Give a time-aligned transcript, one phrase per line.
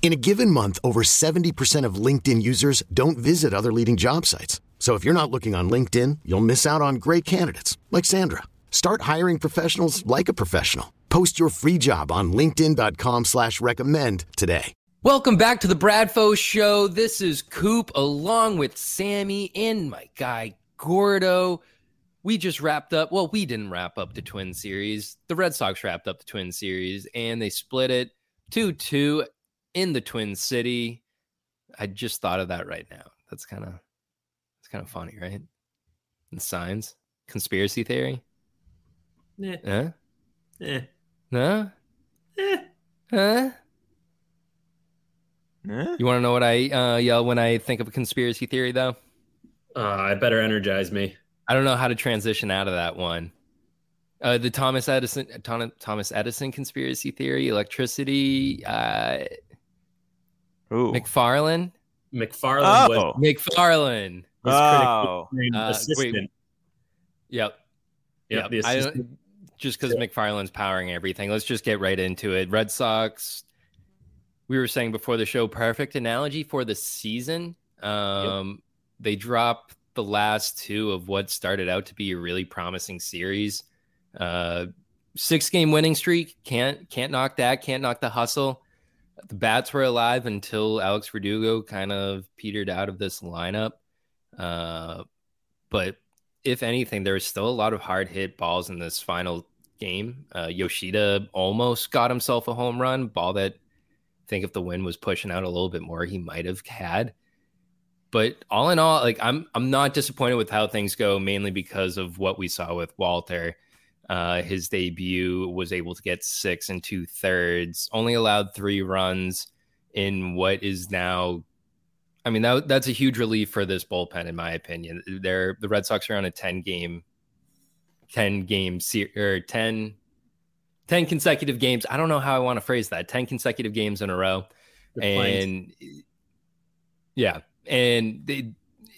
[0.00, 4.62] In a given month, over 70% of LinkedIn users don't visit other leading job sites.
[4.78, 8.44] So if you're not looking on LinkedIn, you'll miss out on great candidates like Sandra.
[8.70, 10.94] Start hiring professionals like a professional.
[11.10, 14.72] Post your free job on LinkedIn.com slash recommend today.
[15.02, 16.88] Welcome back to the Bradfo Sho.
[16.88, 21.62] This is Coop along with Sammy and my guy Gordo.
[22.22, 23.10] We just wrapped up.
[23.12, 25.16] Well, we didn't wrap up the Twin Series.
[25.28, 28.10] The Red Sox wrapped up the Twin Series and they split it
[28.50, 29.24] 2 2
[29.74, 31.02] in the Twin City.
[31.78, 33.04] I just thought of that right now.
[33.30, 33.74] That's kind of
[34.60, 35.40] it's kind of funny, right?
[36.30, 36.94] And signs,
[37.26, 38.22] conspiracy theory.
[39.38, 39.56] Yeah.
[39.64, 39.88] Huh?
[40.60, 40.80] Eh.
[41.32, 41.66] Huh?
[43.12, 43.50] Eh.
[45.66, 45.96] Huh?
[45.98, 48.72] You want to know what I uh, yell when I think of a conspiracy theory,
[48.72, 48.96] though?
[49.76, 51.16] Uh, I better energize me.
[51.46, 53.32] I don't know how to transition out of that one.
[54.20, 59.24] Uh, the Thomas Edison Thomas Edison conspiracy theory, electricity, uh,
[60.72, 60.92] Ooh.
[60.92, 61.72] McFarlane,
[62.12, 63.14] McFarland Oh.
[63.16, 64.16] was McFarlane.
[64.44, 65.28] his Oh.
[65.54, 66.14] Uh, assistant.
[66.14, 66.30] wait.
[67.30, 67.58] Yep.
[68.30, 68.64] Yep, Yep.
[68.64, 68.96] I assistant.
[68.96, 69.18] don't,
[69.58, 71.30] just because McFarlane's powering everything.
[71.30, 72.50] Let's just get right into it.
[72.50, 73.44] Red Sox.
[74.48, 77.54] We were saying before the show, perfect analogy for the season.
[77.82, 78.62] Um,
[79.00, 83.64] They dropped the last two of what started out to be a really promising series.
[84.16, 84.66] Uh,
[85.16, 86.36] six game winning streak.
[86.44, 87.62] Can't can't knock that.
[87.62, 88.62] Can't knock the hustle.
[89.26, 93.72] The bats were alive until Alex Verdugo kind of petered out of this lineup.
[94.38, 95.04] Uh,
[95.70, 95.96] but
[96.44, 99.46] if anything, there was still a lot of hard hit balls in this final
[99.78, 100.26] game.
[100.34, 104.84] Uh, Yoshida almost got himself a home run, ball that I think if the wind
[104.84, 107.14] was pushing out a little bit more, he might have had.
[108.10, 111.98] But all in all, like I'm I'm not disappointed with how things go, mainly because
[111.98, 113.56] of what we saw with Walter.
[114.08, 119.48] Uh, his debut was able to get six and two thirds, only allowed three runs
[119.94, 121.42] in what is now
[122.28, 125.02] I mean, that, that's a huge relief for this bullpen, in my opinion.
[125.22, 127.02] They're the Red Sox are on a 10 game,
[128.12, 129.94] 10 game se- or 10,
[130.88, 131.86] 10 consecutive games.
[131.88, 134.44] I don't know how I want to phrase that 10 consecutive games in a row.
[135.00, 135.72] And
[137.14, 138.52] yeah, and they,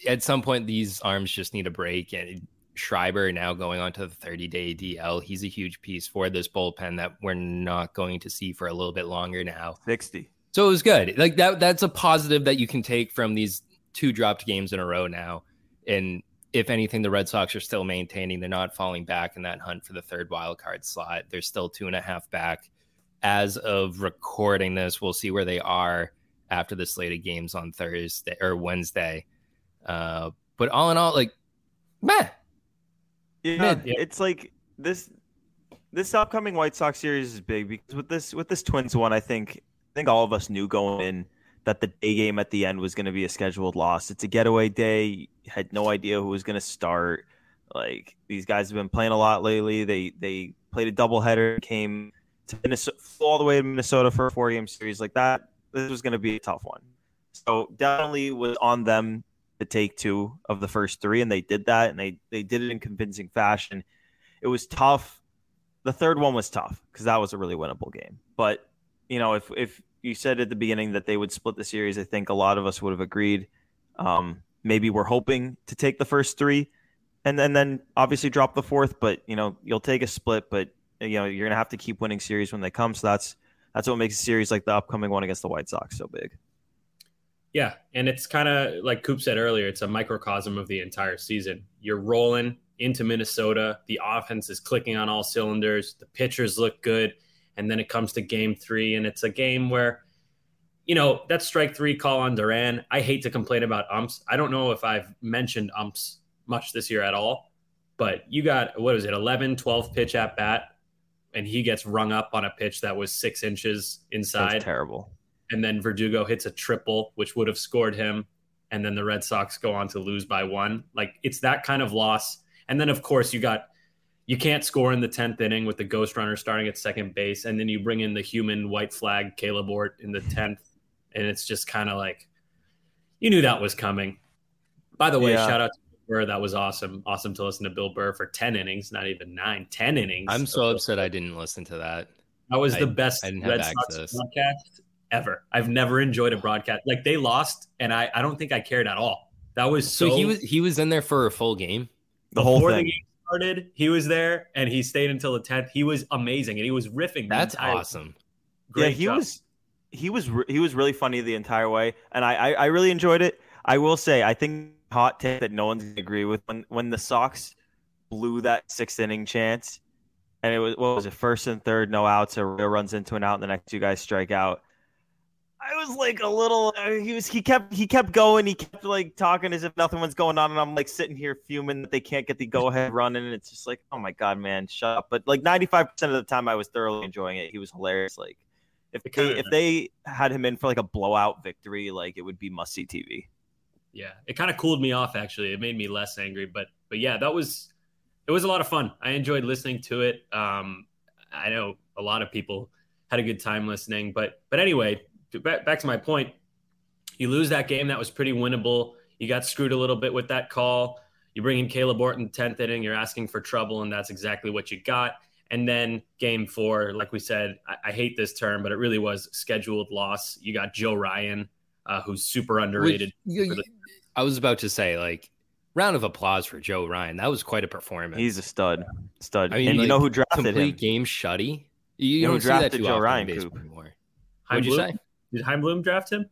[0.08, 2.12] at some point, these arms just need a break.
[2.12, 6.30] And Schreiber now going on to the 30 day DL, he's a huge piece for
[6.30, 9.76] this bullpen that we're not going to see for a little bit longer now.
[9.84, 10.28] 60.
[10.52, 11.16] So it was good.
[11.16, 14.80] Like that that's a positive that you can take from these two dropped games in
[14.80, 15.44] a row now.
[15.86, 16.22] And
[16.52, 18.40] if anything, the Red Sox are still maintaining.
[18.40, 21.24] They're not falling back in that hunt for the third wild card slot.
[21.30, 22.70] They're still two and a half back.
[23.22, 26.12] As of recording this, we'll see where they are
[26.50, 29.26] after the slate of games on Thursday or Wednesday.
[29.84, 31.32] Uh, but all in all, like,
[32.02, 32.28] meh.
[33.42, 33.82] Yeah, Mid.
[33.86, 35.10] it's like this
[35.92, 39.20] this upcoming White Sox series is big because with this with this Twins one, I
[39.20, 41.26] think I think all of us knew going in
[41.64, 44.10] that the day game at the end was going to be a scheduled loss.
[44.10, 45.28] It's a getaway day.
[45.46, 47.26] Had no idea who was going to start.
[47.74, 49.84] Like these guys have been playing a lot lately.
[49.84, 52.12] They they played a doubleheader, came
[52.48, 55.48] to Minnesota, all the way to Minnesota for a four game series like that.
[55.72, 56.80] This was going to be a tough one.
[57.32, 59.22] So definitely was on them
[59.60, 62.62] to take two of the first three, and they did that, and they they did
[62.62, 63.84] it in convincing fashion.
[64.42, 65.22] It was tough.
[65.84, 68.18] The third one was tough because that was a really winnable game.
[68.36, 68.66] But
[69.08, 71.98] you know, if if you said at the beginning that they would split the series,
[71.98, 73.48] I think a lot of us would have agreed.
[73.96, 76.70] Um, maybe we're hoping to take the first three,
[77.24, 78.98] and then then obviously drop the fourth.
[78.98, 80.70] But you know, you'll take a split, but
[81.00, 82.94] you know you're gonna have to keep winning series when they come.
[82.94, 83.36] So that's
[83.74, 86.32] that's what makes a series like the upcoming one against the White Sox so big.
[87.52, 91.16] Yeah, and it's kind of like Coop said earlier, it's a microcosm of the entire
[91.16, 91.64] season.
[91.80, 97.14] You're rolling into Minnesota, the offense is clicking on all cylinders, the pitchers look good,
[97.56, 100.04] and then it comes to game 3 and it's a game where
[100.86, 104.24] you know, that strike 3 call on Duran, I hate to complain about umps.
[104.28, 107.52] I don't know if I've mentioned umps much this year at all,
[107.96, 110.74] but you got what is it, 11, 12 pitch at bat
[111.32, 114.62] and he gets rung up on a pitch that was six inches inside.
[114.62, 115.12] terrible.
[115.50, 118.26] And then Verdugo hits a triple, which would have scored him.
[118.70, 120.84] And then the Red Sox go on to lose by one.
[120.94, 122.38] Like it's that kind of loss.
[122.68, 123.64] And then, of course, you got
[124.26, 127.46] you can't score in the 10th inning with the ghost runner starting at second base.
[127.46, 130.58] And then you bring in the human white flag Kaleb Ort in the 10th.
[131.16, 132.28] And it's just kind of like,
[133.18, 134.18] you knew that was coming.
[134.96, 135.48] By the way, yeah.
[135.48, 136.26] shout out to Burr.
[136.26, 137.02] That was awesome.
[137.06, 140.26] Awesome to listen to Bill Burr for 10 innings, not even nine, 10 innings.
[140.28, 142.08] I'm so upset I didn't listen to that.
[142.50, 144.80] That was I, the best Red Sox broadcast
[145.10, 145.44] ever.
[145.52, 146.82] I've never enjoyed a broadcast.
[146.86, 149.32] Like they lost, and I, I don't think I cared at all.
[149.54, 151.88] That was so, so he was he was in there for a full game.
[152.32, 152.86] The whole thing.
[152.86, 155.70] The game started, he was there, and he stayed until the tenth.
[155.72, 157.28] He was amazing, and he was riffing.
[157.28, 158.14] That's awesome.
[158.72, 159.16] Great yeah, he job.
[159.16, 159.42] was
[159.92, 163.22] he was he was really funny the entire way, and I, I I really enjoyed
[163.22, 163.40] it.
[163.64, 166.90] I will say, I think hot take that no one's gonna agree with when when
[166.90, 167.54] the Sox
[168.08, 169.80] blew that sixth inning chance,
[170.42, 173.16] and it was what was it first and third, no outs, a real runs into
[173.16, 174.62] an out, and the next two guys strike out.
[175.90, 176.72] Was like a little.
[176.76, 177.26] Uh, he was.
[177.26, 177.72] He kept.
[177.72, 178.46] He kept going.
[178.46, 181.38] He kept like talking as if nothing was going on, and I'm like sitting here
[181.46, 183.24] fuming that they can't get the go ahead running.
[183.24, 185.08] And it's just like, oh my god, man, shut up.
[185.10, 187.50] But like 95 percent of the time, I was thoroughly enjoying it.
[187.50, 188.16] He was hilarious.
[188.16, 188.36] Like
[188.92, 192.38] if they if they had him in for like a blowout victory, like it would
[192.38, 193.26] be must see TV.
[193.92, 195.16] Yeah, it kind of cooled me off.
[195.16, 196.46] Actually, it made me less angry.
[196.46, 197.72] But but yeah, that was
[198.26, 198.92] it was a lot of fun.
[199.02, 200.22] I enjoyed listening to it.
[200.32, 200.86] Um,
[201.32, 202.70] I know a lot of people
[203.10, 204.12] had a good time listening.
[204.12, 205.02] But but anyway,
[205.38, 206.32] back, back to my point,
[207.18, 208.94] you lose that game that was pretty winnable.
[209.18, 211.00] You got screwed a little bit with that call.
[211.34, 214.70] You bring in Kaleb Orton, 10th inning, you're asking for trouble, and that's exactly what
[214.70, 215.12] you got.
[215.52, 218.98] And then game four, like we said, I, I hate this term, but it really
[218.98, 220.38] was scheduled loss.
[220.40, 221.48] You got Joe Ryan,
[221.86, 223.12] uh, who's super underrated.
[223.24, 223.64] Which, you, the-
[224.16, 225.30] I was about to say, like,
[225.74, 227.16] round of applause for Joe Ryan.
[227.18, 228.18] That was quite a performance.
[228.18, 228.84] He's a stud,
[229.20, 229.52] stud.
[229.52, 230.76] I mean, and like, you know who drafted complete him?
[230.76, 231.64] Game shutty.
[231.96, 233.30] You, you, you know who drafted Joe Ryan?
[233.30, 233.94] Anymore.
[234.48, 234.94] What'd you say?
[235.32, 236.28] Did Chaim Bloom draft him?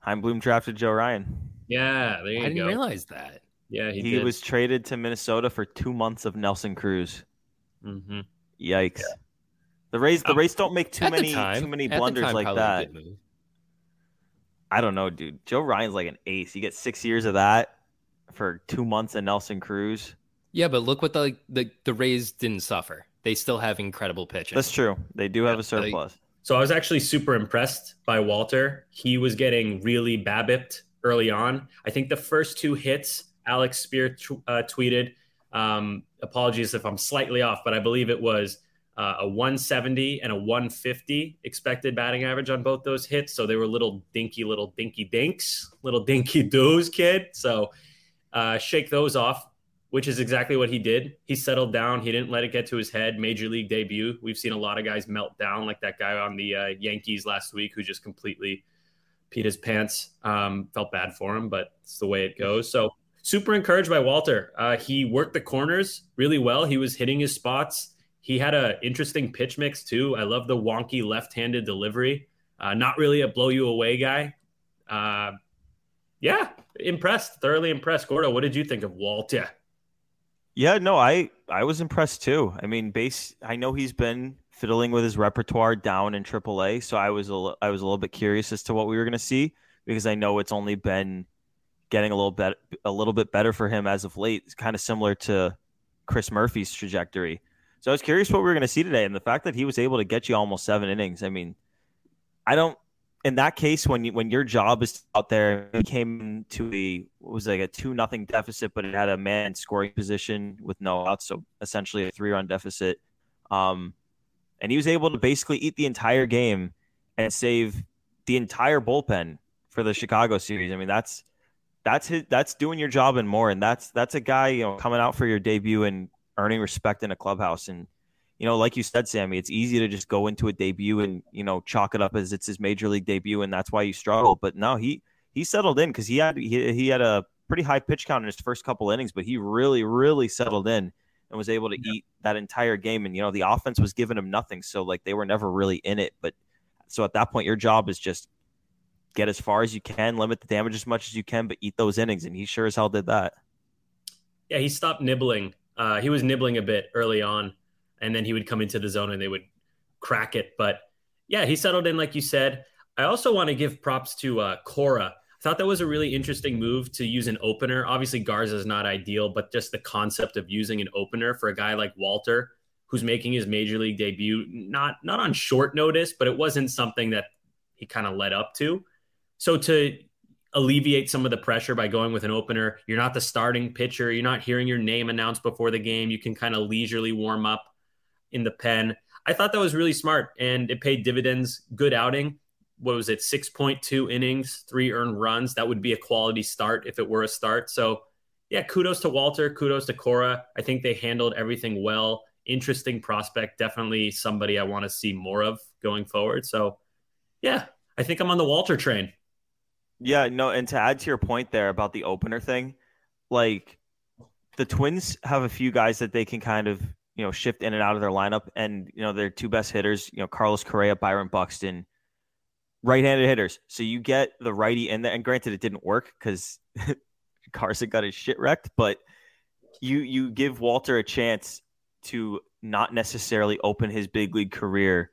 [0.00, 1.50] Chaim Bloom drafted Joe Ryan.
[1.68, 2.48] Yeah, there you I go.
[2.48, 3.42] didn't realize that.
[3.70, 7.24] Yeah, he, he was traded to Minnesota for two months of Nelson Cruz.
[7.84, 8.20] Mm-hmm.
[8.60, 8.98] Yikes!
[8.98, 9.14] Yeah.
[9.90, 12.54] The Rays, the um, Rays don't make too many time, too many blunders time, like
[12.54, 12.90] that.
[14.70, 15.44] I don't know, dude.
[15.46, 16.54] Joe Ryan's like an ace.
[16.54, 17.78] You get six years of that
[18.32, 20.16] for two months of Nelson Cruz.
[20.52, 23.06] Yeah, but look what the the, the Rays didn't suffer.
[23.22, 24.56] They still have incredible pitching.
[24.56, 24.96] That's true.
[25.14, 26.18] They do have a surplus.
[26.44, 28.86] So I was actually super impressed by Walter.
[28.90, 31.68] He was getting really babbipped early on.
[31.86, 35.14] I think the first two hits, Alex Speier t- uh, tweeted,
[35.54, 38.58] um, apologies if I'm slightly off, but I believe it was
[38.98, 43.32] uh, a 170 and a 150 expected batting average on both those hits.
[43.32, 47.28] So they were little dinky, little dinky dinks, little dinky doos, kid.
[47.32, 47.70] So
[48.34, 49.46] uh, shake those off
[49.94, 51.14] which is exactly what he did.
[51.24, 52.00] He settled down.
[52.00, 53.16] He didn't let it get to his head.
[53.16, 54.18] Major league debut.
[54.22, 57.24] We've seen a lot of guys melt down, like that guy on the uh, Yankees
[57.24, 58.64] last week who just completely
[59.30, 60.10] peed his pants.
[60.24, 62.72] Um, felt bad for him, but it's the way it goes.
[62.72, 62.90] So
[63.22, 64.52] super encouraged by Walter.
[64.58, 66.64] Uh, he worked the corners really well.
[66.64, 67.94] He was hitting his spots.
[68.20, 70.16] He had an interesting pitch mix too.
[70.16, 72.26] I love the wonky left-handed delivery.
[72.58, 74.34] Uh, not really a blow you away guy.
[74.90, 75.30] Uh,
[76.18, 76.48] yeah,
[76.80, 77.40] impressed.
[77.40, 78.08] Thoroughly impressed.
[78.08, 79.48] Gordo, what did you think of Walter?
[80.54, 82.54] Yeah, no, I I was impressed too.
[82.62, 83.34] I mean, base.
[83.42, 87.54] I know he's been fiddling with his repertoire down in AAA, so I was a
[87.60, 90.06] I was a little bit curious as to what we were going to see because
[90.06, 91.26] I know it's only been
[91.90, 94.42] getting a little bit a little bit better for him as of late.
[94.46, 95.56] It's kind of similar to
[96.06, 97.40] Chris Murphy's trajectory.
[97.80, 99.54] So I was curious what we were going to see today, and the fact that
[99.54, 101.22] he was able to get you almost seven innings.
[101.22, 101.56] I mean,
[102.46, 102.78] I don't
[103.24, 107.06] in that case, when you, when your job is out there, he came to a
[107.20, 111.06] was like a two nothing deficit, but it had a man scoring position with no
[111.06, 113.00] outs, so essentially a three run deficit.
[113.50, 113.94] Um,
[114.60, 116.74] and he was able to basically eat the entire game
[117.16, 117.82] and save
[118.26, 119.38] the entire bullpen
[119.70, 120.70] for the Chicago series.
[120.70, 121.24] I mean, that's
[121.82, 124.76] that's his, that's doing your job and more, and that's that's a guy you know
[124.76, 127.86] coming out for your debut and earning respect in a clubhouse and
[128.38, 131.22] you know, like you said, Sammy, it's easy to just go into a debut and
[131.30, 133.92] you know chalk it up as it's his major league debut, and that's why you
[133.92, 134.36] struggle.
[134.36, 137.80] But no, he he settled in because he had he, he had a pretty high
[137.80, 140.92] pitch count in his first couple innings, but he really really settled in
[141.30, 141.92] and was able to yeah.
[141.92, 143.06] eat that entire game.
[143.06, 145.76] And you know, the offense was giving him nothing, so like they were never really
[145.76, 146.12] in it.
[146.20, 146.34] But
[146.88, 148.28] so at that point, your job is just
[149.14, 151.56] get as far as you can, limit the damage as much as you can, but
[151.60, 153.34] eat those innings, and he sure as hell did that.
[154.48, 155.54] Yeah, he stopped nibbling.
[155.76, 157.54] Uh, he was nibbling a bit early on
[158.00, 159.44] and then he would come into the zone and they would
[160.00, 160.52] crack it.
[160.58, 160.80] But
[161.28, 162.64] yeah, he settled in, like you said.
[162.96, 165.06] I also want to give props to uh, Cora.
[165.06, 167.84] I thought that was a really interesting move to use an opener.
[167.86, 171.54] Obviously, Garza is not ideal, but just the concept of using an opener for a
[171.54, 172.50] guy like Walter,
[172.86, 177.10] who's making his major league debut not not on short notice, but it wasn't something
[177.10, 177.24] that
[177.74, 178.84] he kind of led up to.
[179.38, 179.98] So to
[180.54, 184.12] alleviate some of the pressure by going with an opener, you're not the starting pitcher,
[184.12, 187.44] you're not hearing your name announced before the game, you can kind of leisurely warm
[187.44, 187.64] up
[188.34, 188.96] in the pen.
[189.26, 191.62] I thought that was really smart and it paid dividends.
[191.74, 192.38] Good outing.
[192.78, 193.20] What was it?
[193.20, 195.54] 6.2 innings, three earned runs.
[195.54, 197.70] That would be a quality start if it were a start.
[197.70, 198.02] So,
[198.50, 200.44] yeah, kudos to Walter, kudos to Cora.
[200.56, 202.24] I think they handled everything well.
[202.44, 206.44] Interesting prospect, definitely somebody I want to see more of going forward.
[206.44, 206.78] So,
[207.40, 209.12] yeah, I think I'm on the Walter train.
[210.00, 212.74] Yeah, no, and to add to your point there about the opener thing,
[213.30, 213.78] like
[214.56, 216.82] the Twins have a few guys that they can kind of
[217.16, 219.72] you know shift in and out of their lineup, and you know their two best
[219.72, 221.86] hitters, you know Carlos Correa, Byron Buxton,
[222.82, 223.60] right-handed hitters.
[223.68, 226.58] So you get the righty in there, and granted it didn't work because
[227.52, 228.98] Carson got his shit wrecked, but
[229.80, 231.62] you you give Walter a chance
[232.04, 235.10] to not necessarily open his big league career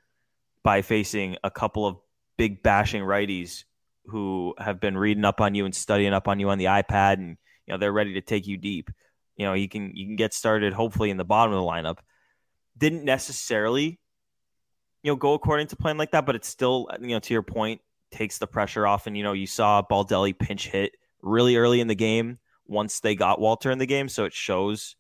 [0.63, 1.97] by facing a couple of
[2.37, 3.63] big bashing righties
[4.05, 7.13] who have been reading up on you and studying up on you on the iPad
[7.13, 8.89] and you know they're ready to take you deep.
[9.41, 11.97] You know, you can you can get started hopefully in the bottom of the lineup.
[12.77, 13.99] Didn't necessarily
[15.01, 17.41] you know go according to plan like that, but it's still you know to your
[17.41, 17.81] point
[18.11, 20.91] takes the pressure off and you know you saw Baldelli pinch hit
[21.23, 24.95] really early in the game once they got Walter in the game, so it shows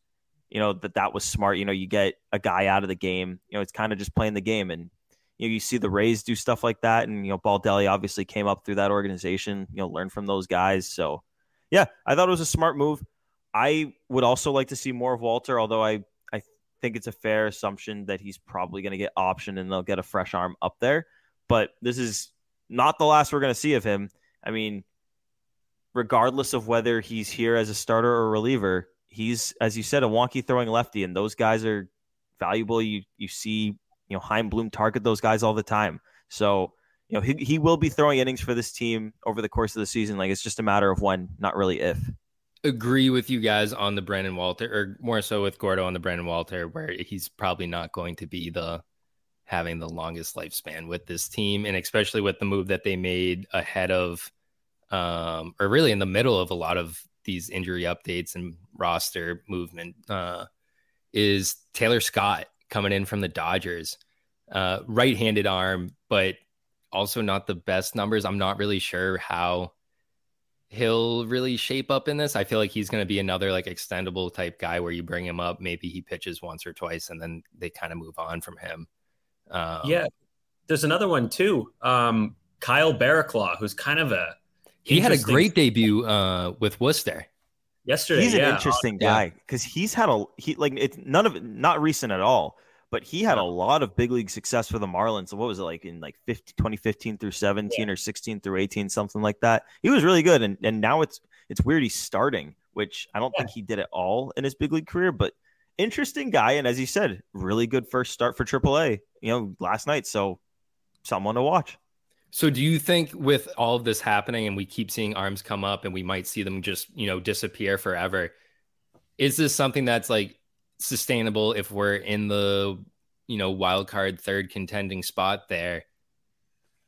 [0.49, 1.59] you know that that was smart.
[1.59, 3.99] You know, you get a guy out of the game, you know, it's kind of
[3.99, 4.89] just playing the game and
[5.37, 8.25] you know, you see the Rays do stuff like that, and you know, Baldelli obviously
[8.25, 9.67] came up through that organization.
[9.71, 10.87] You know, learn from those guys.
[10.87, 11.21] So,
[11.69, 13.03] yeah, I thought it was a smart move.
[13.53, 16.03] I would also like to see more of Walter, although I
[16.33, 16.41] I
[16.81, 19.99] think it's a fair assumption that he's probably going to get optioned and they'll get
[19.99, 21.05] a fresh arm up there.
[21.47, 22.31] But this is
[22.69, 24.09] not the last we're going to see of him.
[24.43, 24.83] I mean,
[25.93, 30.07] regardless of whether he's here as a starter or reliever, he's as you said a
[30.07, 31.89] wonky throwing lefty, and those guys are
[32.39, 32.81] valuable.
[32.81, 33.77] You you see
[34.11, 36.01] you know, Chaim Bloom target those guys all the time.
[36.27, 36.73] So,
[37.07, 39.79] you know, he, he will be throwing innings for this team over the course of
[39.79, 40.17] the season.
[40.17, 41.97] Like it's just a matter of when, not really if.
[42.63, 45.99] Agree with you guys on the Brandon Walter, or more so with Gordo on the
[45.99, 48.83] Brandon Walter, where he's probably not going to be the
[49.45, 53.47] having the longest lifespan with this team, and especially with the move that they made
[53.51, 54.31] ahead of,
[54.91, 59.43] um, or really in the middle of a lot of these injury updates and roster
[59.49, 60.45] movement, uh,
[61.13, 63.97] is Taylor Scott coming in from the Dodgers.
[64.51, 66.35] Uh, right handed arm, but
[66.91, 68.23] also not the best numbers.
[68.23, 69.71] I'm not really sure how
[70.71, 72.37] he'll really shape up in this.
[72.37, 75.25] I feel like he's going to be another like extendable type guy where you bring
[75.25, 78.39] him up, maybe he pitches once or twice, and then they kind of move on
[78.39, 78.87] from him.
[79.51, 80.05] Um, yeah,
[80.67, 81.73] there's another one too.
[81.81, 84.35] Um, Kyle Barraclough, who's kind of a
[84.83, 87.27] he had a great debut uh, with Worcester
[87.83, 88.23] yesterday.
[88.23, 88.49] He's yeah.
[88.49, 92.21] an interesting guy because he's had a he like it's none of not recent at
[92.21, 92.57] all,
[92.91, 95.33] but he had a lot of big league success for the Marlins.
[95.33, 97.91] What was it like in like 50, 2015 through 17 yeah.
[97.91, 99.63] or 16 through 18, something like that.
[99.81, 103.33] He was really good, and and now it's it's weird he's starting, which I don't
[103.35, 103.43] yeah.
[103.43, 105.33] think he did it all in his big league career, but
[105.77, 108.99] interesting guy, and as you said, really good first start for AAA.
[109.21, 110.39] You know, last night, so
[111.03, 111.77] someone to watch.
[112.33, 115.65] So do you think with all of this happening and we keep seeing arms come
[115.65, 118.31] up and we might see them just, you know, disappear forever,
[119.17, 120.39] is this something that's like
[120.81, 122.83] sustainable if we're in the,
[123.27, 125.85] you know, wild card third contending spot there?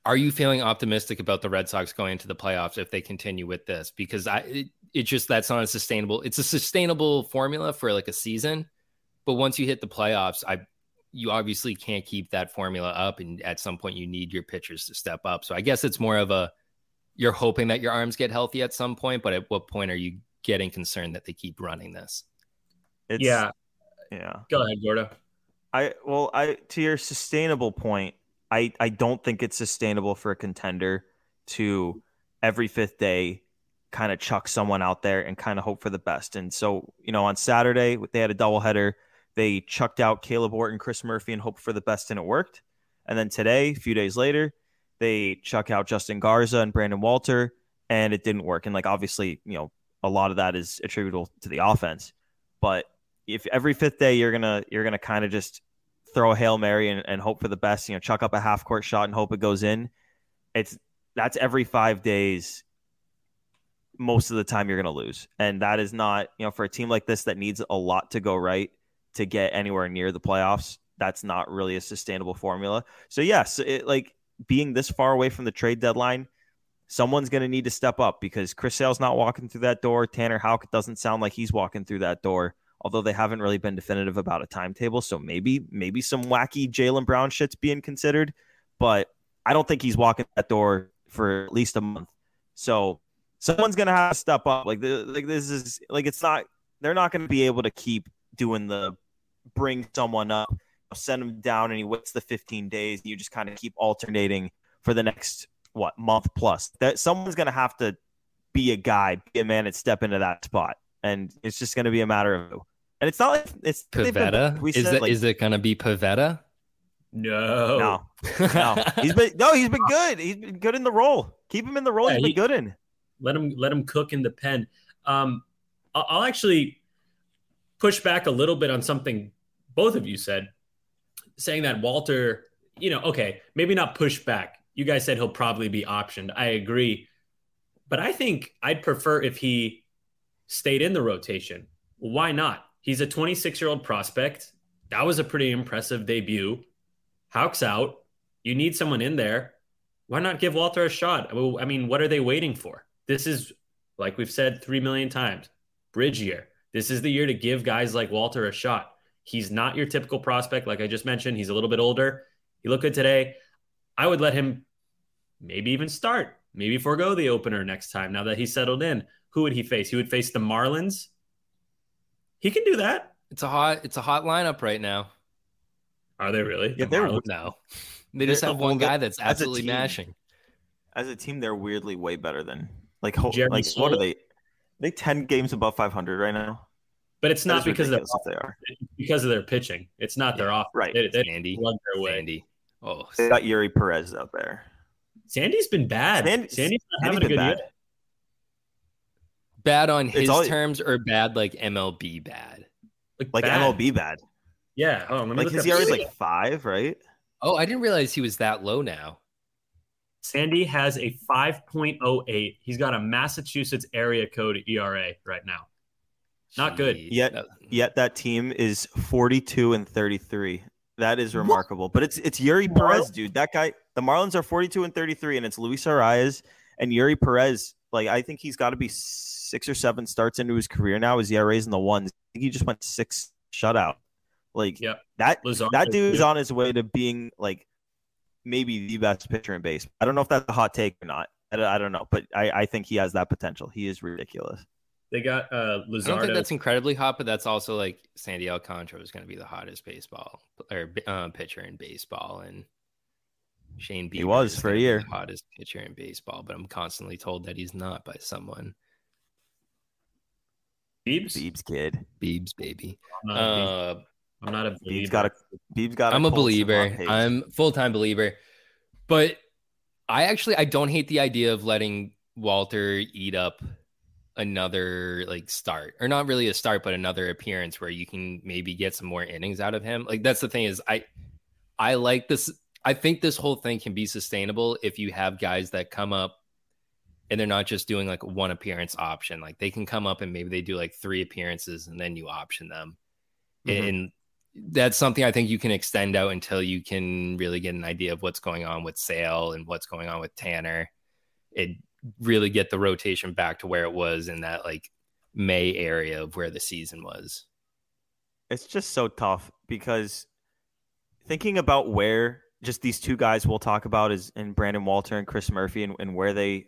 [0.05, 3.47] Are you feeling optimistic about the Red Sox going into the playoffs if they continue
[3.47, 3.91] with this?
[3.95, 6.21] Because I it, it just that's not a sustainable.
[6.21, 8.67] It's a sustainable formula for like a season,
[9.25, 10.67] but once you hit the playoffs, I
[11.13, 14.85] you obviously can't keep that formula up and at some point you need your pitchers
[14.87, 16.51] to step up so i guess it's more of a
[17.15, 19.95] you're hoping that your arms get healthy at some point but at what point are
[19.95, 22.23] you getting concerned that they keep running this
[23.07, 23.51] it's, yeah
[24.13, 25.09] yeah go ahead gordo
[25.73, 28.15] i well i to your sustainable point
[28.51, 31.05] i i don't think it's sustainable for a contender
[31.45, 32.01] to
[32.41, 33.41] every fifth day
[33.91, 36.93] kind of chuck someone out there and kind of hope for the best and so
[36.99, 38.93] you know on saturday they had a doubleheader
[39.35, 42.61] they chucked out Kaleb Orton, Chris Murphy, and hoped for the best, and it worked.
[43.05, 44.53] And then today, a few days later,
[44.99, 47.53] they chuck out Justin Garza and Brandon Walter,
[47.89, 48.65] and it didn't work.
[48.65, 49.71] And like obviously, you know,
[50.03, 52.13] a lot of that is attributable to the offense.
[52.61, 52.85] But
[53.27, 55.61] if every fifth day you're gonna you're gonna kind of just
[56.13, 58.39] throw a hail mary and, and hope for the best, you know, chuck up a
[58.39, 59.89] half court shot and hope it goes in.
[60.53, 60.77] It's
[61.15, 62.63] that's every five days.
[63.99, 66.65] Most of the time, you're going to lose, and that is not you know for
[66.65, 68.71] a team like this that needs a lot to go right
[69.15, 70.77] to get anywhere near the playoffs.
[70.97, 72.85] That's not really a sustainable formula.
[73.09, 74.13] So yes, it, like
[74.47, 76.27] being this far away from the trade deadline,
[76.87, 80.07] someone's going to need to step up because Chris Sale's not walking through that door.
[80.07, 82.55] Tanner Houck doesn't sound like he's walking through that door.
[82.83, 85.01] Although they haven't really been definitive about a timetable.
[85.01, 88.33] So maybe, maybe some wacky Jaylen Brown shit's being considered,
[88.79, 89.07] but
[89.45, 92.09] I don't think he's walking that door for at least a month.
[92.55, 92.99] So
[93.39, 94.65] someone's gonna have to step up.
[94.65, 96.45] Like, the, like this is like it's not.
[96.81, 98.97] They're not to be able to keep doing the
[99.55, 100.53] bring someone up,
[100.93, 102.99] send him down, and he waits the 15 days.
[102.99, 104.51] And you just kind of keep alternating
[104.83, 106.71] for the next what month plus.
[106.79, 107.95] That someone's to have to
[108.53, 111.91] be a guy, be a man, and step into that spot, and it's just to
[111.91, 112.61] be a matter of.
[113.03, 114.55] And it's not like it's Pivetta.
[114.55, 116.39] Been, is, said, it, like, is it going to be Pivetta?
[117.11, 118.03] No, no,
[118.39, 118.83] no.
[119.01, 119.53] He's been no.
[119.53, 120.19] He's been good.
[120.19, 121.35] He's been good in the role.
[121.49, 122.07] Keep him in the role.
[122.07, 122.75] Yeah, he's been he, good in.
[123.19, 124.67] Let him let him cook in the pen.
[125.05, 125.43] Um,
[125.93, 126.81] I'll, I'll actually
[127.77, 129.33] push back a little bit on something
[129.75, 130.47] both of you said,
[131.37, 132.45] saying that Walter,
[132.79, 134.59] you know, okay, maybe not push back.
[134.75, 136.31] You guys said he'll probably be optioned.
[136.33, 137.09] I agree.
[137.89, 139.83] But I think I'd prefer if he
[140.47, 141.67] stayed in the rotation.
[141.97, 142.65] Why not?
[142.83, 144.51] He's a 26 year old prospect.
[144.91, 146.63] That was a pretty impressive debut.
[147.29, 147.95] Houck's out.
[148.43, 149.53] You need someone in there.
[150.07, 151.31] Why not give Walter a shot?
[151.33, 152.85] I mean, what are they waiting for?
[153.07, 153.53] This is,
[153.97, 155.49] like we've said three million times,
[155.93, 156.49] bridge year.
[156.73, 158.91] This is the year to give guys like Walter a shot.
[159.23, 160.67] He's not your typical prospect.
[160.67, 162.23] Like I just mentioned, he's a little bit older.
[162.63, 163.35] He looked good today.
[163.97, 164.65] I would let him
[165.39, 169.05] maybe even start, maybe forego the opener next time now that he's settled in.
[169.29, 169.89] Who would he face?
[169.89, 171.07] He would face the Marlins.
[172.43, 173.13] He can do that.
[173.31, 175.11] It's a hot it's a hot lineup right now.
[176.19, 176.75] Are they really?
[176.77, 177.55] Yeah, the they're no.
[178.13, 180.15] They just have one guy that's absolutely team, mashing.
[180.93, 182.67] As a team, they're weirdly way better than
[183.01, 183.91] like like Soler?
[183.91, 184.15] what are they?
[184.81, 186.67] They ten games above five hundred right now.
[187.21, 188.57] But it's not because of they are.
[188.97, 189.87] because of their pitching.
[189.97, 190.67] It's not yeah, their off.
[190.73, 190.93] Right.
[190.93, 191.55] They, they Sandy.
[191.55, 192.11] Their way.
[192.11, 192.45] Sandy.
[192.81, 194.65] Oh, they got Eury Perez out there.
[195.27, 196.25] Sandy's been bad.
[196.25, 197.57] Sandy, Sandy's not having a good bad.
[197.57, 197.67] year.
[199.63, 202.65] Bad on his all, terms or bad like MLB bad?
[203.19, 203.61] Like, like bad.
[203.61, 204.19] MLB bad.
[204.75, 205.05] Yeah.
[205.09, 206.97] Oh, like his ERA is like five, right?
[207.41, 209.19] Oh, I didn't realize he was that low now.
[210.21, 212.57] Sandy has a 5.08.
[212.61, 215.67] He's got a Massachusetts area code ERA right now.
[216.57, 216.97] Not good.
[216.97, 220.63] Yet, yet that team is 42 and 33.
[220.97, 221.85] That is remarkable.
[221.85, 221.93] What?
[221.93, 223.33] But it's it's Eury Perez, dude.
[223.33, 223.73] That guy.
[223.95, 226.43] The Marlins are 42 and 33, and it's Luis Arraez
[226.79, 227.73] and Eury Perez.
[227.91, 228.87] Like I think he's got to be
[229.53, 231.19] six or seven starts into his career now.
[231.19, 232.09] His ERA's in the ones.
[232.11, 233.97] I think he just went six shutout.
[234.55, 235.01] Like yep.
[235.19, 235.43] that.
[235.45, 237.67] Luzardo, that dude is on his way to being like
[238.43, 239.87] maybe the best pitcher in base.
[240.01, 241.29] I don't know if that's a hot take or not.
[241.51, 243.69] I, I don't know, but I, I think he has that potential.
[243.71, 244.59] He is ridiculous.
[245.11, 246.05] They got uh Luzardo.
[246.05, 249.27] I don't think that's incredibly hot, but that's also like Sandy Alcantara is going to
[249.27, 252.65] be the hottest baseball or uh, pitcher in baseball, and
[253.77, 256.41] Shane Bieber he was for a year hottest pitcher in baseball.
[256.41, 258.73] But I'm constantly told that he's not by someone.
[261.05, 262.97] Beebs, Beebs kid, Beebs baby.
[263.23, 263.95] I'm not, uh,
[264.43, 265.07] I'm not a believer.
[265.07, 265.31] Beebs got a
[265.77, 266.13] Beebs got.
[266.13, 266.97] I'm a believer.
[267.07, 268.33] I'm full time believer,
[269.07, 269.37] but
[270.07, 273.61] I actually I don't hate the idea of letting Walter eat up
[274.35, 278.73] another like start or not really a start but another appearance where you can maybe
[278.73, 281.03] get some more innings out of him like that's the thing is i
[281.77, 282.51] i like this
[282.83, 286.37] i think this whole thing can be sustainable if you have guys that come up
[287.33, 290.31] and they're not just doing like one appearance option like they can come up and
[290.31, 292.95] maybe they do like three appearances and then you option them
[293.67, 293.83] mm-hmm.
[293.83, 294.11] and
[294.69, 298.13] that's something i think you can extend out until you can really get an idea
[298.13, 300.89] of what's going on with sale and what's going on with tanner
[301.51, 301.77] it
[302.19, 304.89] really get the rotation back to where it was in that like
[305.33, 307.45] May area of where the season was.
[308.49, 310.27] It's just so tough because
[311.25, 315.27] thinking about where just these two guys we'll talk about is in Brandon Walter and
[315.27, 316.67] Chris Murphy and, and where they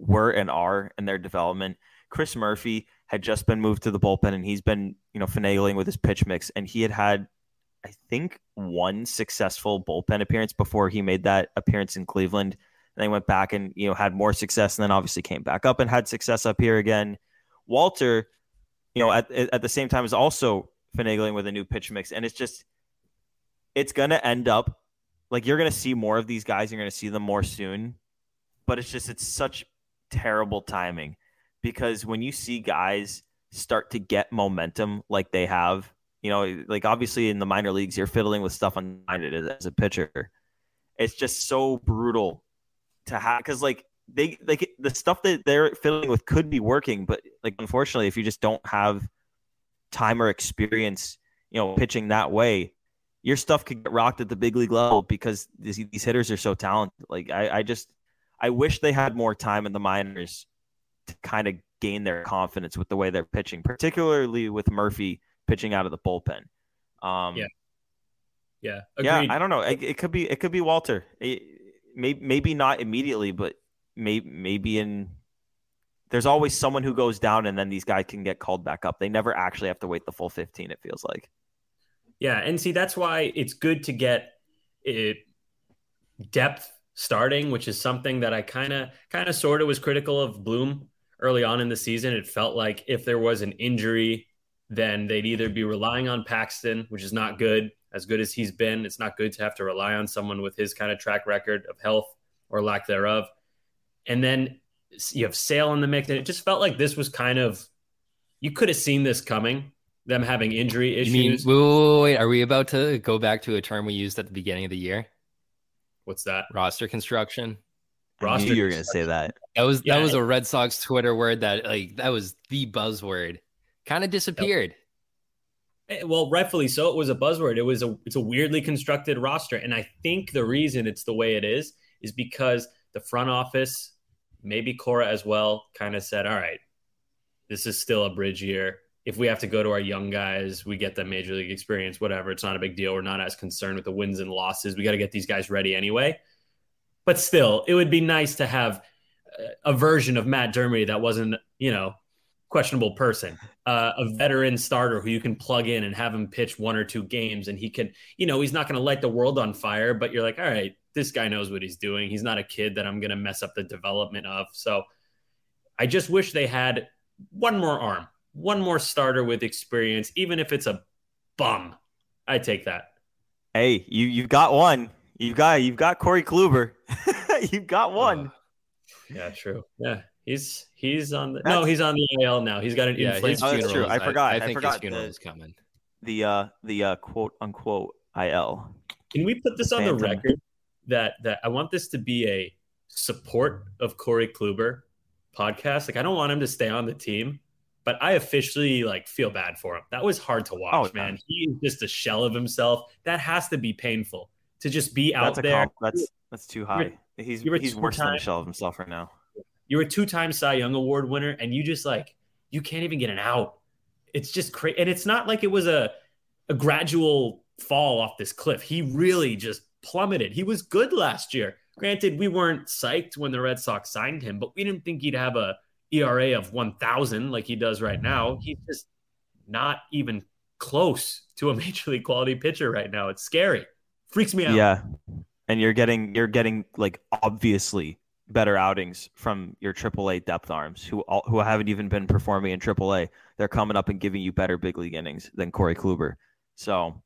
[0.00, 1.76] were and are in their development.
[2.08, 5.76] Chris Murphy had just been moved to the bullpen and he's been, you know, finagling
[5.76, 7.28] with his pitch mix and he had had
[7.84, 12.56] I think one successful bullpen appearance before he made that appearance in Cleveland
[12.96, 15.64] and they went back and you know had more success, and then obviously came back
[15.64, 17.16] up and had success up here again.
[17.66, 18.28] Walter,
[18.94, 22.12] you know, at at the same time is also finagling with a new pitch mix,
[22.12, 22.64] and it's just
[23.74, 24.80] it's gonna end up
[25.30, 26.70] like you're gonna see more of these guys.
[26.70, 27.94] You're gonna see them more soon,
[28.66, 29.64] but it's just it's such
[30.10, 31.16] terrible timing
[31.62, 35.92] because when you see guys start to get momentum like they have,
[36.22, 39.66] you know, like obviously in the minor leagues, you're fiddling with stuff on it as
[39.66, 40.30] a pitcher.
[40.98, 42.42] It's just so brutal
[43.06, 47.06] to have because like they like the stuff that they're filling with could be working,
[47.06, 49.06] but like unfortunately, if you just don't have
[49.90, 51.18] time or experience,
[51.50, 52.72] you know, pitching that way,
[53.22, 56.36] your stuff could get rocked at the big league level because these, these hitters are
[56.36, 57.06] so talented.
[57.08, 57.88] Like I, I just
[58.40, 60.46] I wish they had more time in the minors
[61.08, 65.74] to kind of gain their confidence with the way they're pitching, particularly with Murphy pitching
[65.74, 66.42] out of the bullpen.
[67.02, 67.46] Um, Yeah.
[68.62, 69.26] Yeah, yeah.
[69.30, 69.62] I don't know.
[69.62, 71.06] It, it could be it could be Walter.
[71.18, 71.42] It,
[71.94, 73.54] maybe maybe not immediately, but
[73.96, 75.08] maybe maybe in.
[76.10, 78.98] There's always someone who goes down, and then these guys can get called back up.
[78.98, 80.70] They never actually have to wait the full 15.
[80.70, 81.30] It feels like.
[82.18, 84.32] Yeah, and see that's why it's good to get
[84.82, 85.18] it
[86.30, 90.20] depth starting, which is something that I kind of kind of sort of was critical
[90.20, 92.12] of Bloom early on in the season.
[92.12, 94.26] It felt like if there was an injury,
[94.68, 98.52] then they'd either be relying on Paxton, which is not good, as good as he's
[98.52, 98.84] been.
[98.84, 101.64] It's not good to have to rely on someone with his kind of track record
[101.70, 102.04] of health
[102.50, 103.24] or lack thereof.
[104.06, 104.60] And then
[105.12, 107.66] you have Sale in the mix, and it just felt like this was kind of
[108.40, 109.72] you could have seen this coming.
[110.04, 111.46] Them having injury You mean, issues.
[111.46, 114.26] wait, wait, wait, are we about to go back to a term we used at
[114.26, 115.06] the beginning of the year?
[116.04, 116.46] What's that?
[116.52, 117.58] Roster construction.
[118.20, 119.36] I knew Roster you were going to say that.
[119.56, 119.96] That was Yeah.
[119.96, 123.38] that was a Red Sox Twitter word that like that was the buzzword.
[123.86, 124.74] Kind of disappeared.
[125.88, 126.90] Eh, Well, rightfully so.
[126.90, 127.56] It was a buzzword.
[127.56, 131.14] It was a it's a weirdly constructed roster, and I think the reason it's the
[131.14, 133.92] way it is is because the front office,
[134.42, 136.60] maybe Cora as well, kind of said, "All right,
[137.48, 138.78] this is still a bridge year.
[139.10, 142.00] If we have to go to our young guys, we get them major league experience.
[142.00, 142.94] Whatever, it's not a big deal.
[142.94, 144.76] We're not as concerned with the wins and losses.
[144.76, 146.20] We got to get these guys ready anyway."
[147.04, 148.84] But still, it would be nice to have
[149.36, 151.94] uh, a version of Matt Dermody that wasn't, you know,
[152.50, 156.56] questionable person, uh, a veteran starter who you can plug in and have him pitch
[156.56, 159.08] one or two games, and he can, you know, he's not going to light the
[159.08, 162.08] world on fire, but you're like, all right, this guy knows what he's doing.
[162.08, 164.46] He's not a kid that I'm going to mess up the development of.
[164.52, 164.84] So
[165.76, 166.88] I just wish they had
[167.30, 170.82] one more arm, one more starter with experience, even if it's a
[171.36, 171.74] bum.
[172.26, 172.92] I take that.
[173.54, 174.90] Hey, you you've got one.
[175.18, 176.72] You've got you've got Corey Kluber.
[177.52, 178.30] you've got one.
[179.12, 179.64] Yeah, true.
[179.78, 182.60] Yeah, he's he's on the no, he's on the IL now.
[182.60, 183.42] He's got an Yeah, his inflamed.
[183.42, 183.84] Oh, that's true.
[183.84, 184.32] is- I forgot.
[184.32, 185.54] I, I think forgot his funeral the- is coming.
[186.02, 188.74] The uh the uh quote unquote IL.
[189.12, 190.40] Can we put this on the record
[190.86, 192.54] that that I want this to be a
[192.88, 194.82] support of Corey Kluber
[195.36, 195.88] podcast?
[195.88, 197.40] Like, I don't want him to stay on the team,
[197.84, 199.82] but I officially like feel bad for him.
[199.90, 201.02] That was hard to oh, watch, Oh, yeah.
[201.06, 201.18] man.
[201.26, 202.92] He is just a shell of himself.
[203.04, 205.56] That has to be painful to just be out That's a there.
[205.56, 205.72] comp.
[205.80, 206.92] That's that's too high.
[207.16, 209.10] He's you're he's worse than a shell of himself right now.
[209.68, 212.14] You're a two-time Cy Young Award winner, and you just like
[212.50, 213.58] you can't even get an out.
[214.12, 215.92] It's just crazy, and it's not like it was a
[216.48, 218.62] a gradual fall off this cliff.
[218.62, 220.32] He really just plummeted.
[220.32, 221.56] He was good last year.
[221.78, 225.14] Granted, we weren't psyched when the Red Sox signed him, but we didn't think he'd
[225.14, 225.56] have a
[225.92, 228.38] ERA of 1,000 like he does right now.
[228.40, 228.86] He's just
[229.48, 230.24] not even
[230.58, 233.08] close to a major league quality pitcher right now.
[233.08, 233.66] It's scary.
[234.10, 234.54] Freaks me out.
[234.54, 234.82] Yeah.
[235.48, 237.98] And you're getting you're getting like obviously
[238.28, 242.60] better outings from your AAA depth arms who all, who haven't even been performing in
[242.60, 243.08] AAA.
[243.36, 246.14] They're coming up and giving you better big league innings than Corey Kluber.
[246.54, 247.02] So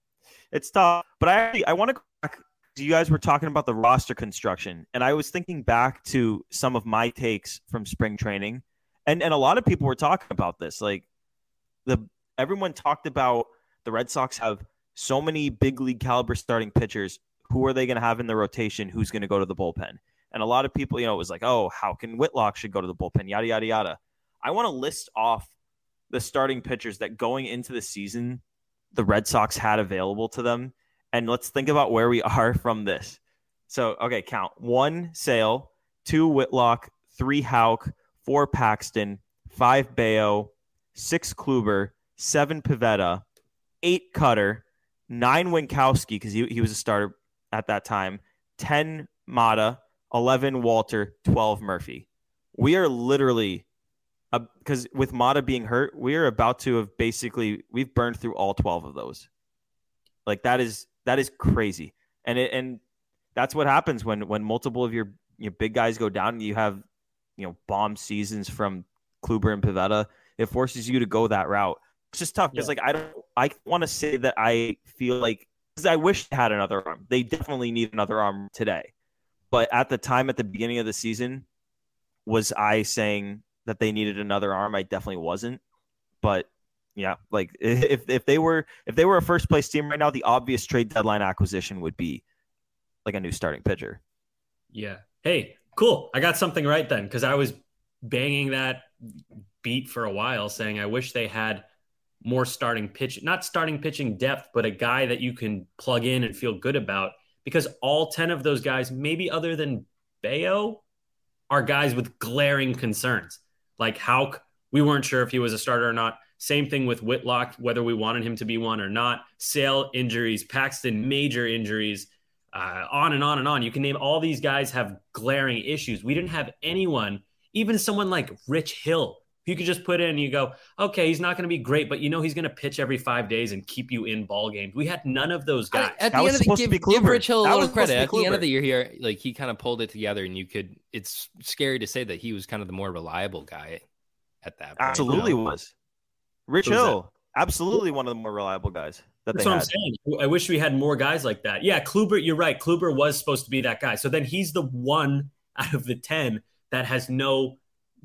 [0.52, 1.06] it's tough.
[1.20, 2.38] But I actually I want to back.
[2.76, 6.74] You guys were talking about the roster construction, and I was thinking back to some
[6.74, 8.62] of my takes from spring training,
[9.06, 10.80] and and a lot of people were talking about this.
[10.80, 11.04] Like
[11.86, 11.98] the
[12.38, 13.46] everyone talked about
[13.84, 14.64] the Red Sox have
[14.94, 17.18] so many big league caliber starting pitchers.
[17.50, 18.88] Who are they going to have in the rotation?
[18.88, 19.98] Who's going to go to the bullpen?
[20.32, 22.72] And a lot of people, you know, it was like, oh, how can Whitlock should
[22.72, 23.28] go to the bullpen?
[23.28, 23.98] Yada yada yada.
[24.42, 25.48] I want to list off
[26.10, 28.40] the starting pitchers that going into the season
[28.92, 30.72] the Red Sox had available to them,
[31.12, 33.18] and let's think about where we are from this.
[33.66, 35.70] So, okay, count one Sale,
[36.04, 37.90] two Whitlock, three Houck,
[38.24, 40.50] four Paxton, five Bello,
[40.94, 43.22] six Kluber, seven Pivetta,
[43.82, 44.62] eight Kutter,
[45.08, 47.16] nine Winckowski because he, he was a starter
[47.52, 48.20] at that time,
[48.58, 49.78] 10 Mata,
[50.12, 52.08] 11 Walter, 12 Murphy.
[52.56, 53.66] We are literally,
[54.32, 58.34] uh, because with Mata being hurt, we are about to have basically, we've burned through
[58.34, 59.28] all 12 of those.
[60.26, 61.94] Like that is, that is crazy.
[62.24, 62.80] And it, and
[63.34, 66.54] that's what happens when, when multiple of your, your big guys go down and you
[66.54, 66.82] have,
[67.36, 68.84] you know, bomb seasons from
[69.24, 70.06] Kluber and Pivetta.
[70.38, 71.78] It forces you to go that route.
[72.12, 72.68] It's just tough because, Yeah.
[72.68, 76.36] like, I don't, I want to say that I feel like, because I wish they
[76.36, 77.06] had another arm.
[77.08, 78.92] They definitely need another arm today.
[79.50, 81.46] But at the time, at the beginning of the season,
[82.26, 84.74] was I saying that they needed another arm?
[84.74, 85.60] I definitely wasn't.
[86.22, 86.48] But
[86.94, 90.10] yeah, like if if they were if they were a first place team right now,
[90.10, 92.22] the obvious trade deadline acquisition would be
[93.04, 94.00] like a new starting pitcher.
[94.72, 94.98] Yeah.
[95.22, 96.10] Hey, cool.
[96.14, 97.52] I got something right then because I was
[98.02, 98.82] banging that
[99.62, 101.64] beat for a while saying I wish they had
[102.22, 106.24] more starting pitch, not starting pitching depth, but a guy that you can plug in
[106.24, 107.12] and feel good about
[107.44, 109.86] because all 10 of those guys, maybe other than
[110.22, 110.82] Bello,
[111.50, 113.38] are guys with glaring concerns.
[113.78, 116.18] Like Houck, we weren't sure if he was a starter or not.
[116.38, 119.20] Same thing with Whitlock, whether we wanted him to be one or not.
[119.38, 122.06] Sale injuries, Paxton major injuries,
[122.54, 123.62] uh, on and on and on.
[123.62, 126.04] You can name all these guys have glaring issues.
[126.04, 130.20] We didn't have anyone, even someone like Rich Hill, you could just put in and
[130.20, 132.50] you go, okay, he's not going to be great, but you know he's going to
[132.50, 134.74] pitch every five days and keep you in ball games.
[134.74, 135.90] We had none of those guys.
[136.00, 137.96] I, at that the end of the give, give Rich Hill a little credit.
[137.96, 140.36] At the end of the year here, like he kind of pulled it together, and
[140.36, 140.76] you could.
[140.92, 143.80] It's scary to say that he was kind of the more reliable guy
[144.42, 144.78] at that.
[144.78, 145.44] Point, absolutely you know?
[145.44, 145.74] was.
[146.46, 149.02] Rich Hill, absolutely one of the more reliable guys.
[149.26, 149.60] That That's what had.
[149.60, 150.20] I'm saying.
[150.20, 151.62] I wish we had more guys like that.
[151.64, 152.58] Yeah, Kluber, you're right.
[152.58, 153.94] Kluber was supposed to be that guy.
[153.94, 157.58] So then he's the one out of the ten that has no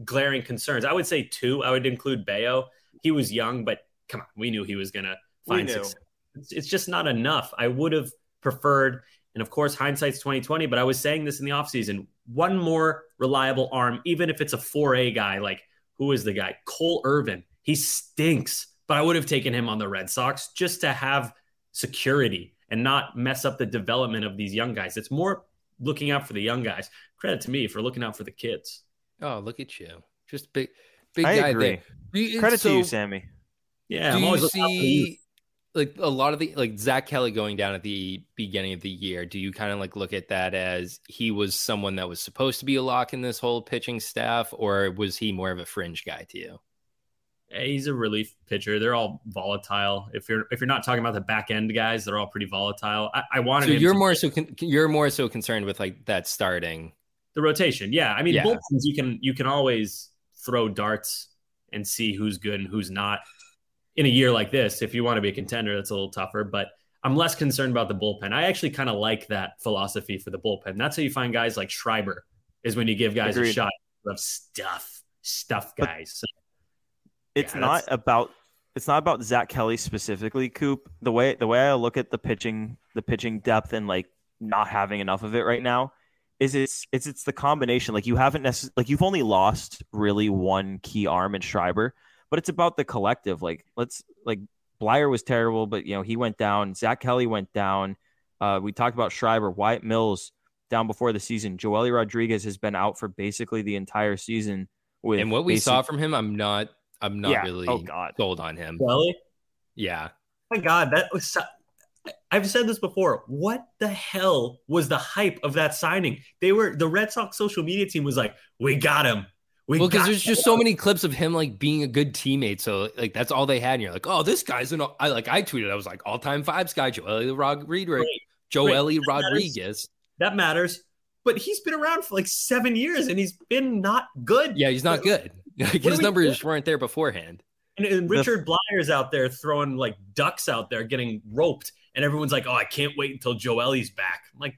[0.06, 0.86] glaring concerns.
[0.86, 1.64] I would say two.
[1.64, 2.68] I would include Bello.
[3.02, 5.16] He was young, but come on, we knew he was going to
[5.48, 5.96] find success.
[6.36, 7.54] It's, it's, just not enough.
[7.58, 8.10] I would have
[8.42, 9.02] preferred,
[9.36, 10.68] and of course, hindsight's twenty twenty.
[10.68, 14.54] But I was saying this in the offseason, one more reliable arm, even if it's
[14.54, 15.40] a four A guy.
[15.40, 15.62] Like
[16.00, 16.56] who is the guy?
[16.66, 17.44] Cole Irvin.
[17.62, 21.32] He stinks, but I would have taken him on the Red Sox just to have
[21.72, 24.98] security and not mess up the development of these young guys.
[24.98, 25.46] It's more
[25.80, 26.90] looking out for the young guys.
[27.18, 28.82] Credit to me for looking out for the kids.
[29.22, 30.02] Oh, look at you.
[30.28, 30.70] Just big,
[31.14, 31.82] big I guy agree.
[32.12, 32.40] there.
[32.40, 33.26] Credit so, to you, Sammy.
[33.90, 35.20] Yeah, do I'm you see
[35.76, 38.90] like a lot of the like Zack Kelly going down at the beginning of the
[38.90, 39.24] year?
[39.24, 42.60] Do you kind of like look at that as he was someone that was supposed
[42.62, 45.66] to be a lock in this whole pitching staff, or was he more of a
[45.66, 46.60] fringe guy to you?
[47.52, 48.80] He's a relief pitcher.
[48.80, 50.08] They're all volatile.
[50.14, 53.10] If you're if you're not talking about the back end guys, they're all pretty volatile.
[53.14, 53.68] I, I wanted.
[53.68, 56.94] So you're more so con- you're more so concerned with like that starting
[57.34, 57.92] the rotation.
[57.92, 58.44] Yeah, I mean, yeah.
[58.44, 60.10] bullpens you can you can always
[60.46, 61.30] throw darts
[61.74, 63.20] and see who's good and who's not.
[63.96, 66.12] In a year like this, if you want to be a contender, that's a little
[66.12, 66.44] tougher.
[66.44, 66.70] But
[67.04, 68.34] I'm less concerned about the bullpen.
[68.34, 70.78] I actually kind of like that philosophy for the bullpen.
[70.78, 72.26] That's how you find guys like Schreiber
[72.64, 73.50] is when you give guys Agreed.
[73.50, 73.72] a shot
[74.06, 76.12] of stuff, stuff guys.
[76.16, 76.28] So,
[77.36, 78.32] it's yeah, not about
[78.76, 80.90] it's not about Zack Kelly specifically, Coop.
[81.02, 84.08] The way the way I look at the pitching, the pitching depth and like
[84.40, 85.94] not having enough of it right now
[86.40, 87.94] is it's it's it's the combination.
[87.94, 91.94] Like you haven't necessarily like you've only lost really one key arm in Schreiber,
[92.30, 93.42] but it's about the collective.
[93.42, 94.40] Like let's like
[94.82, 96.74] Bleier was terrible, but you know he went down.
[96.74, 97.98] Zach Kelly went down.
[98.40, 100.32] Uh, we talked about Schreiber, Wyatt Mills
[100.70, 101.58] down before the season.
[101.58, 104.70] Joely Rodriguez has been out for basically the entire season.
[105.02, 106.70] With and what we saw from him, I'm not
[107.02, 107.42] I'm not yeah.
[107.44, 108.14] Oh, really oh, God.
[108.18, 108.78] sold on him.
[108.80, 109.16] Really?
[109.76, 110.10] Yeah.
[110.52, 111.38] Oh my God, that was
[112.32, 113.24] I've said this before.
[113.28, 116.22] What the hell was the hype of that signing?
[116.42, 119.26] They were the Red Sox social media team was like, "We got him."
[119.68, 122.60] We well, because there's just so many clips of him like being a good teammate.
[122.60, 123.76] So like that's all they had.
[123.76, 124.82] And you're like, oh, this guy's an.
[125.00, 125.70] I like I tweeted.
[125.70, 128.04] I was like, all time five guy, Joely Rodriguez.
[128.52, 129.56] Joely Rodriguez.
[129.56, 129.90] Matters.
[130.18, 130.84] That matters.
[131.24, 134.58] But he's been around for like seven years and he's been not good.
[134.58, 135.32] Yeah, he's not good.
[135.60, 137.44] Like, his numbers weren't there beforehand.
[137.78, 142.06] And, and Richard the, Bleier's out there throwing like ducks out there getting roped and
[142.06, 144.58] everyone's like, "Oh, I can't wait until Joely's back." I'm like,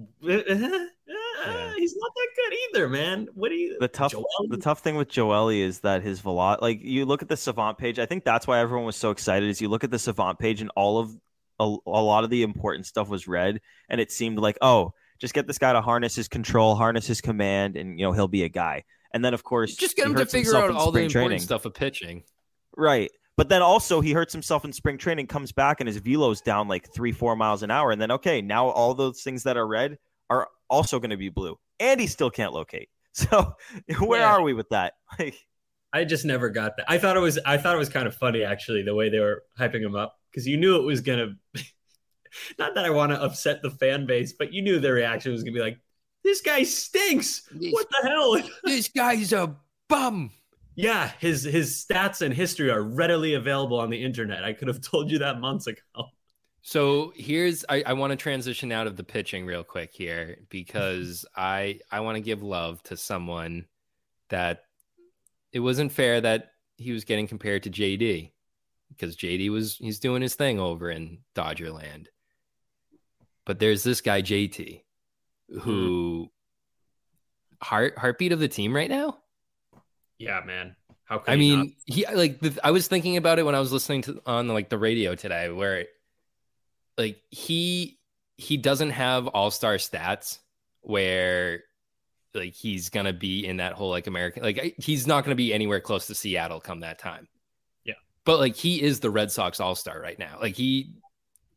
[0.00, 1.72] uh, uh, uh, yeah.
[1.76, 3.28] he's not that good either, man.
[3.34, 3.78] What do you?
[3.78, 4.50] The tough, Joely?
[4.50, 6.62] the tough thing with Joely is that his velocity.
[6.62, 9.48] Like you look at the Savant page, I think that's why everyone was so excited.
[9.48, 11.16] Is you look at the Savant page and all of
[11.60, 15.34] a, a lot of the important stuff was red, and it seemed like, oh, just
[15.34, 18.42] get this guy to harness his control, harness his command, and you know he'll be
[18.42, 18.84] a guy.
[19.14, 21.38] And then of course, just get him to figure out all the important training.
[21.38, 22.24] stuff of pitching.
[22.76, 23.10] Right.
[23.36, 26.68] But then also he hurts himself in spring training, comes back and his velo's down
[26.68, 27.92] like three, four miles an hour.
[27.92, 29.98] And then okay, now all those things that are red
[30.28, 31.56] are also going to be blue.
[31.78, 32.88] And he still can't locate.
[33.16, 33.54] So
[34.00, 34.32] where yeah.
[34.34, 34.94] are we with that?
[35.20, 35.36] Like
[35.92, 36.90] I just never got that.
[36.90, 39.20] I thought it was I thought it was kind of funny actually the way they
[39.20, 41.36] were hyping him up because you knew it was gonna
[42.58, 45.44] not that I want to upset the fan base, but you knew their reaction was
[45.44, 45.78] gonna be like,
[46.24, 47.42] This guy stinks.
[47.52, 48.36] This, what the hell?
[48.64, 49.54] this guy's a
[49.88, 50.30] bum.
[50.74, 54.42] Yeah, his his stats and history are readily available on the internet.
[54.42, 55.80] I could have told you that months ago.
[56.62, 61.26] So here's I, I want to transition out of the pitching real quick here because
[61.36, 63.66] I I want to give love to someone
[64.30, 64.62] that
[65.52, 68.32] it wasn't fair that he was getting compared to JD
[68.88, 72.08] because JD was he's doing his thing over in Dodger land.
[73.44, 74.80] But there's this guy JT
[75.60, 77.64] who mm.
[77.64, 79.18] heart heartbeat of the team right now.
[80.18, 80.76] Yeah, man.
[81.04, 81.68] How I mean, not?
[81.86, 84.70] he like the, I was thinking about it when I was listening to on like
[84.70, 85.86] the radio today, where
[86.96, 87.98] like he
[88.36, 90.38] he doesn't have all star stats
[90.80, 91.64] where
[92.34, 95.80] like he's gonna be in that whole like American like he's not gonna be anywhere
[95.80, 97.28] close to Seattle come that time.
[97.84, 100.38] Yeah, but like he is the Red Sox all star right now.
[100.40, 100.94] Like he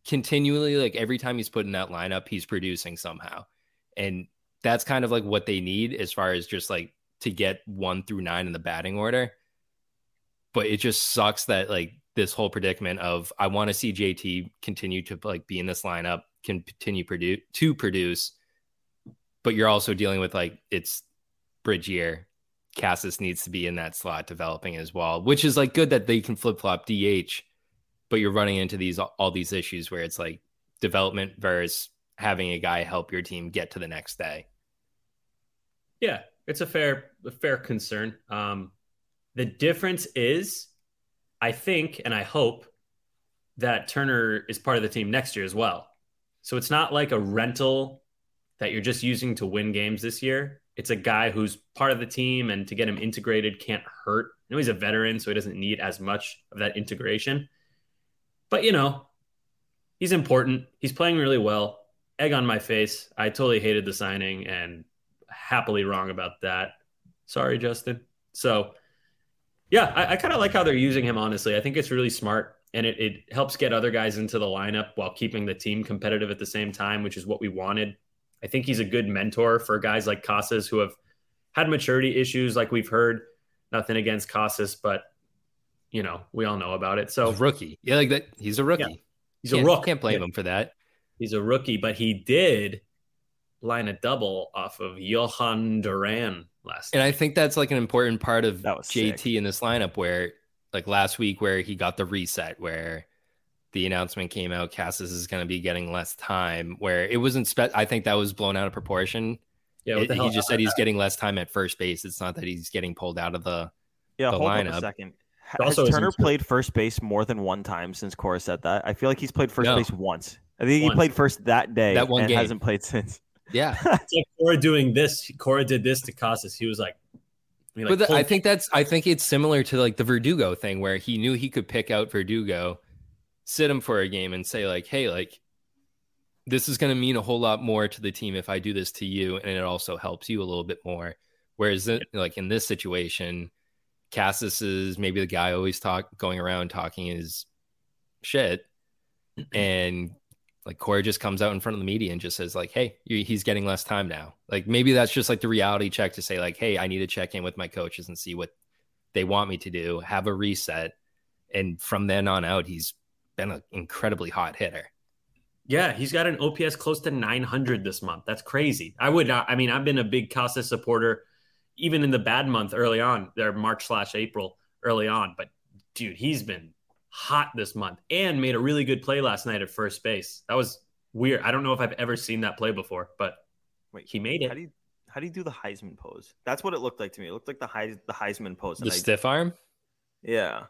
[0.05, 3.45] continually like every time he's put in that lineup, he's producing somehow,
[3.97, 4.27] and
[4.63, 8.03] that's kind of like what they need as far as just like to get one
[8.03, 9.31] through nine in the batting order.
[10.53, 14.51] but it just sucks that like this whole predicament of I want to see JT
[14.61, 18.31] continue to like be in this lineup, continue produce to produce,
[19.43, 21.03] but you're also dealing with like it's
[21.63, 22.27] bridge year.
[22.75, 26.07] Casas needs to be in that slot developing as well, which is like good that
[26.07, 27.43] they can flip flop DH,
[28.09, 30.41] but you're running into these all these issues where it's like
[30.81, 34.47] development versus having a guy help your team get to the next day.
[35.99, 38.15] Yeah, it's a fair a fair concern.
[38.29, 38.71] Um,
[39.35, 40.67] the difference is,
[41.39, 42.65] I think, and I hope
[43.57, 45.87] that Turner is part of the team next year as well.
[46.41, 48.03] So it's not like a rental
[48.59, 50.61] that you're just using to win games this year.
[50.75, 54.27] It's a guy who's part of the team, and to get him integrated can't hurt.
[54.27, 57.49] I know he's a veteran, so he doesn't need as much of that integration.
[58.49, 59.07] But you know,
[59.99, 60.65] he's important.
[60.79, 61.79] He's playing really well.
[62.19, 63.09] Egg on my face.
[63.17, 64.85] I totally hated the signing and
[65.29, 66.71] happily wrong about that.
[67.25, 68.01] Sorry, Justin.
[68.33, 68.71] So
[69.69, 71.55] yeah, I, I kind of like how they're using him, honestly.
[71.55, 74.89] I think it's really smart and it, it helps get other guys into the lineup
[74.95, 77.97] while keeping the team competitive at the same time, which is what we wanted.
[78.43, 80.93] I think he's a good mentor for guys like Casas who have
[81.53, 83.21] had maturity issues, like we've heard.
[83.71, 85.03] Nothing against Casas, but
[85.91, 87.11] you know, we all know about it.
[87.11, 87.79] So rookie.
[87.81, 88.27] Yeah, like that.
[88.37, 88.83] He's a rookie.
[88.83, 88.95] Yeah.
[89.41, 89.85] He's can't, a rookie.
[89.85, 90.25] Can't blame yeah.
[90.25, 90.71] him for that.
[91.17, 92.81] He's a rookie, but he did
[93.61, 96.93] line a double off of Jhoan Duran last.
[96.93, 97.07] And night.
[97.07, 99.25] I think that's like an important part of JT sick.
[99.33, 100.33] in this lineup, where
[100.73, 103.07] like last week, where he got the reset, where
[103.73, 106.75] the announcement came out, Casas is going to be getting less time.
[106.79, 109.39] Where it wasn't, spe- I think that was blown out of proportion.
[109.85, 110.77] Yeah, it, he just said he's that?
[110.77, 112.03] getting less time at first base.
[112.03, 113.71] It's not that he's getting pulled out of the
[114.17, 114.31] yeah.
[114.31, 114.59] The hold lineup.
[114.59, 115.13] on a second.
[115.47, 118.85] Has Turner played first base more than one time since Cora said that?
[118.85, 119.77] I feel like he's played first no.
[119.77, 120.37] base once.
[120.59, 122.37] I think he played first that day that one and game.
[122.37, 123.21] hasn't played since.
[123.53, 123.77] Yeah.
[123.85, 125.31] it's like Cora doing this.
[125.37, 126.55] Cora did this to Casas.
[126.55, 127.19] He was like, I
[127.75, 130.53] mean, like but the, I think that's I think it's similar to like the Verdugo
[130.53, 132.81] thing where he knew he could pick out Verdugo,
[133.45, 135.39] sit him for a game and say like, "Hey, like
[136.45, 138.73] this is going to mean a whole lot more to the team if I do
[138.73, 141.15] this to you and it also helps you a little bit more."
[141.55, 143.49] Whereas it, like in this situation,
[144.11, 147.45] Casas is maybe the guy always talk going around talking his
[148.23, 148.65] shit
[149.53, 150.11] and
[150.65, 152.97] like Cora just comes out in front of the media and just says like, "Hey,
[153.05, 156.39] he's getting less time now." Like maybe that's just like the reality check to say
[156.41, 158.49] like, "Hey, I need to check in with my coaches and see what
[159.13, 160.91] they want me to do, have a reset."
[161.53, 162.95] And from then on out, he's
[163.37, 164.91] been an incredibly hot hitter.
[165.67, 168.23] Yeah, he's got an OPS close to 900 this month.
[168.25, 168.95] That's crazy.
[168.99, 171.23] I would, I mean, I've been a big Casas supporter,
[171.77, 175.35] even in the bad month early on, there March slash April early on.
[175.37, 175.49] But
[175.95, 176.73] dude, he's been
[177.09, 180.43] hot this month and made a really good play last night at first base.
[180.49, 180.79] That was
[181.13, 181.41] weird.
[181.41, 183.35] I don't know if I've ever seen that play before, but
[183.93, 184.49] Wait, he made it.
[184.49, 184.69] How do you
[185.09, 186.35] how do you do the Heisman pose?
[186.45, 187.27] That's what it looked like to me.
[187.27, 188.77] It looked like the Heis, the Heisman pose.
[188.77, 189.53] The stiff arm.
[190.21, 190.63] Yeah,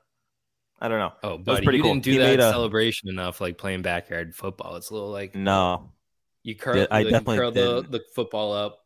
[0.79, 1.13] I don't know.
[1.23, 1.93] Oh, but you cool.
[1.93, 2.43] didn't do he that a...
[2.43, 4.75] celebration enough, like playing backyard football.
[4.75, 5.91] It's a little like no.
[6.43, 8.85] You curl, I definitely curl the, the football up.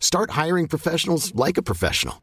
[0.00, 2.22] Start hiring professionals like a professional.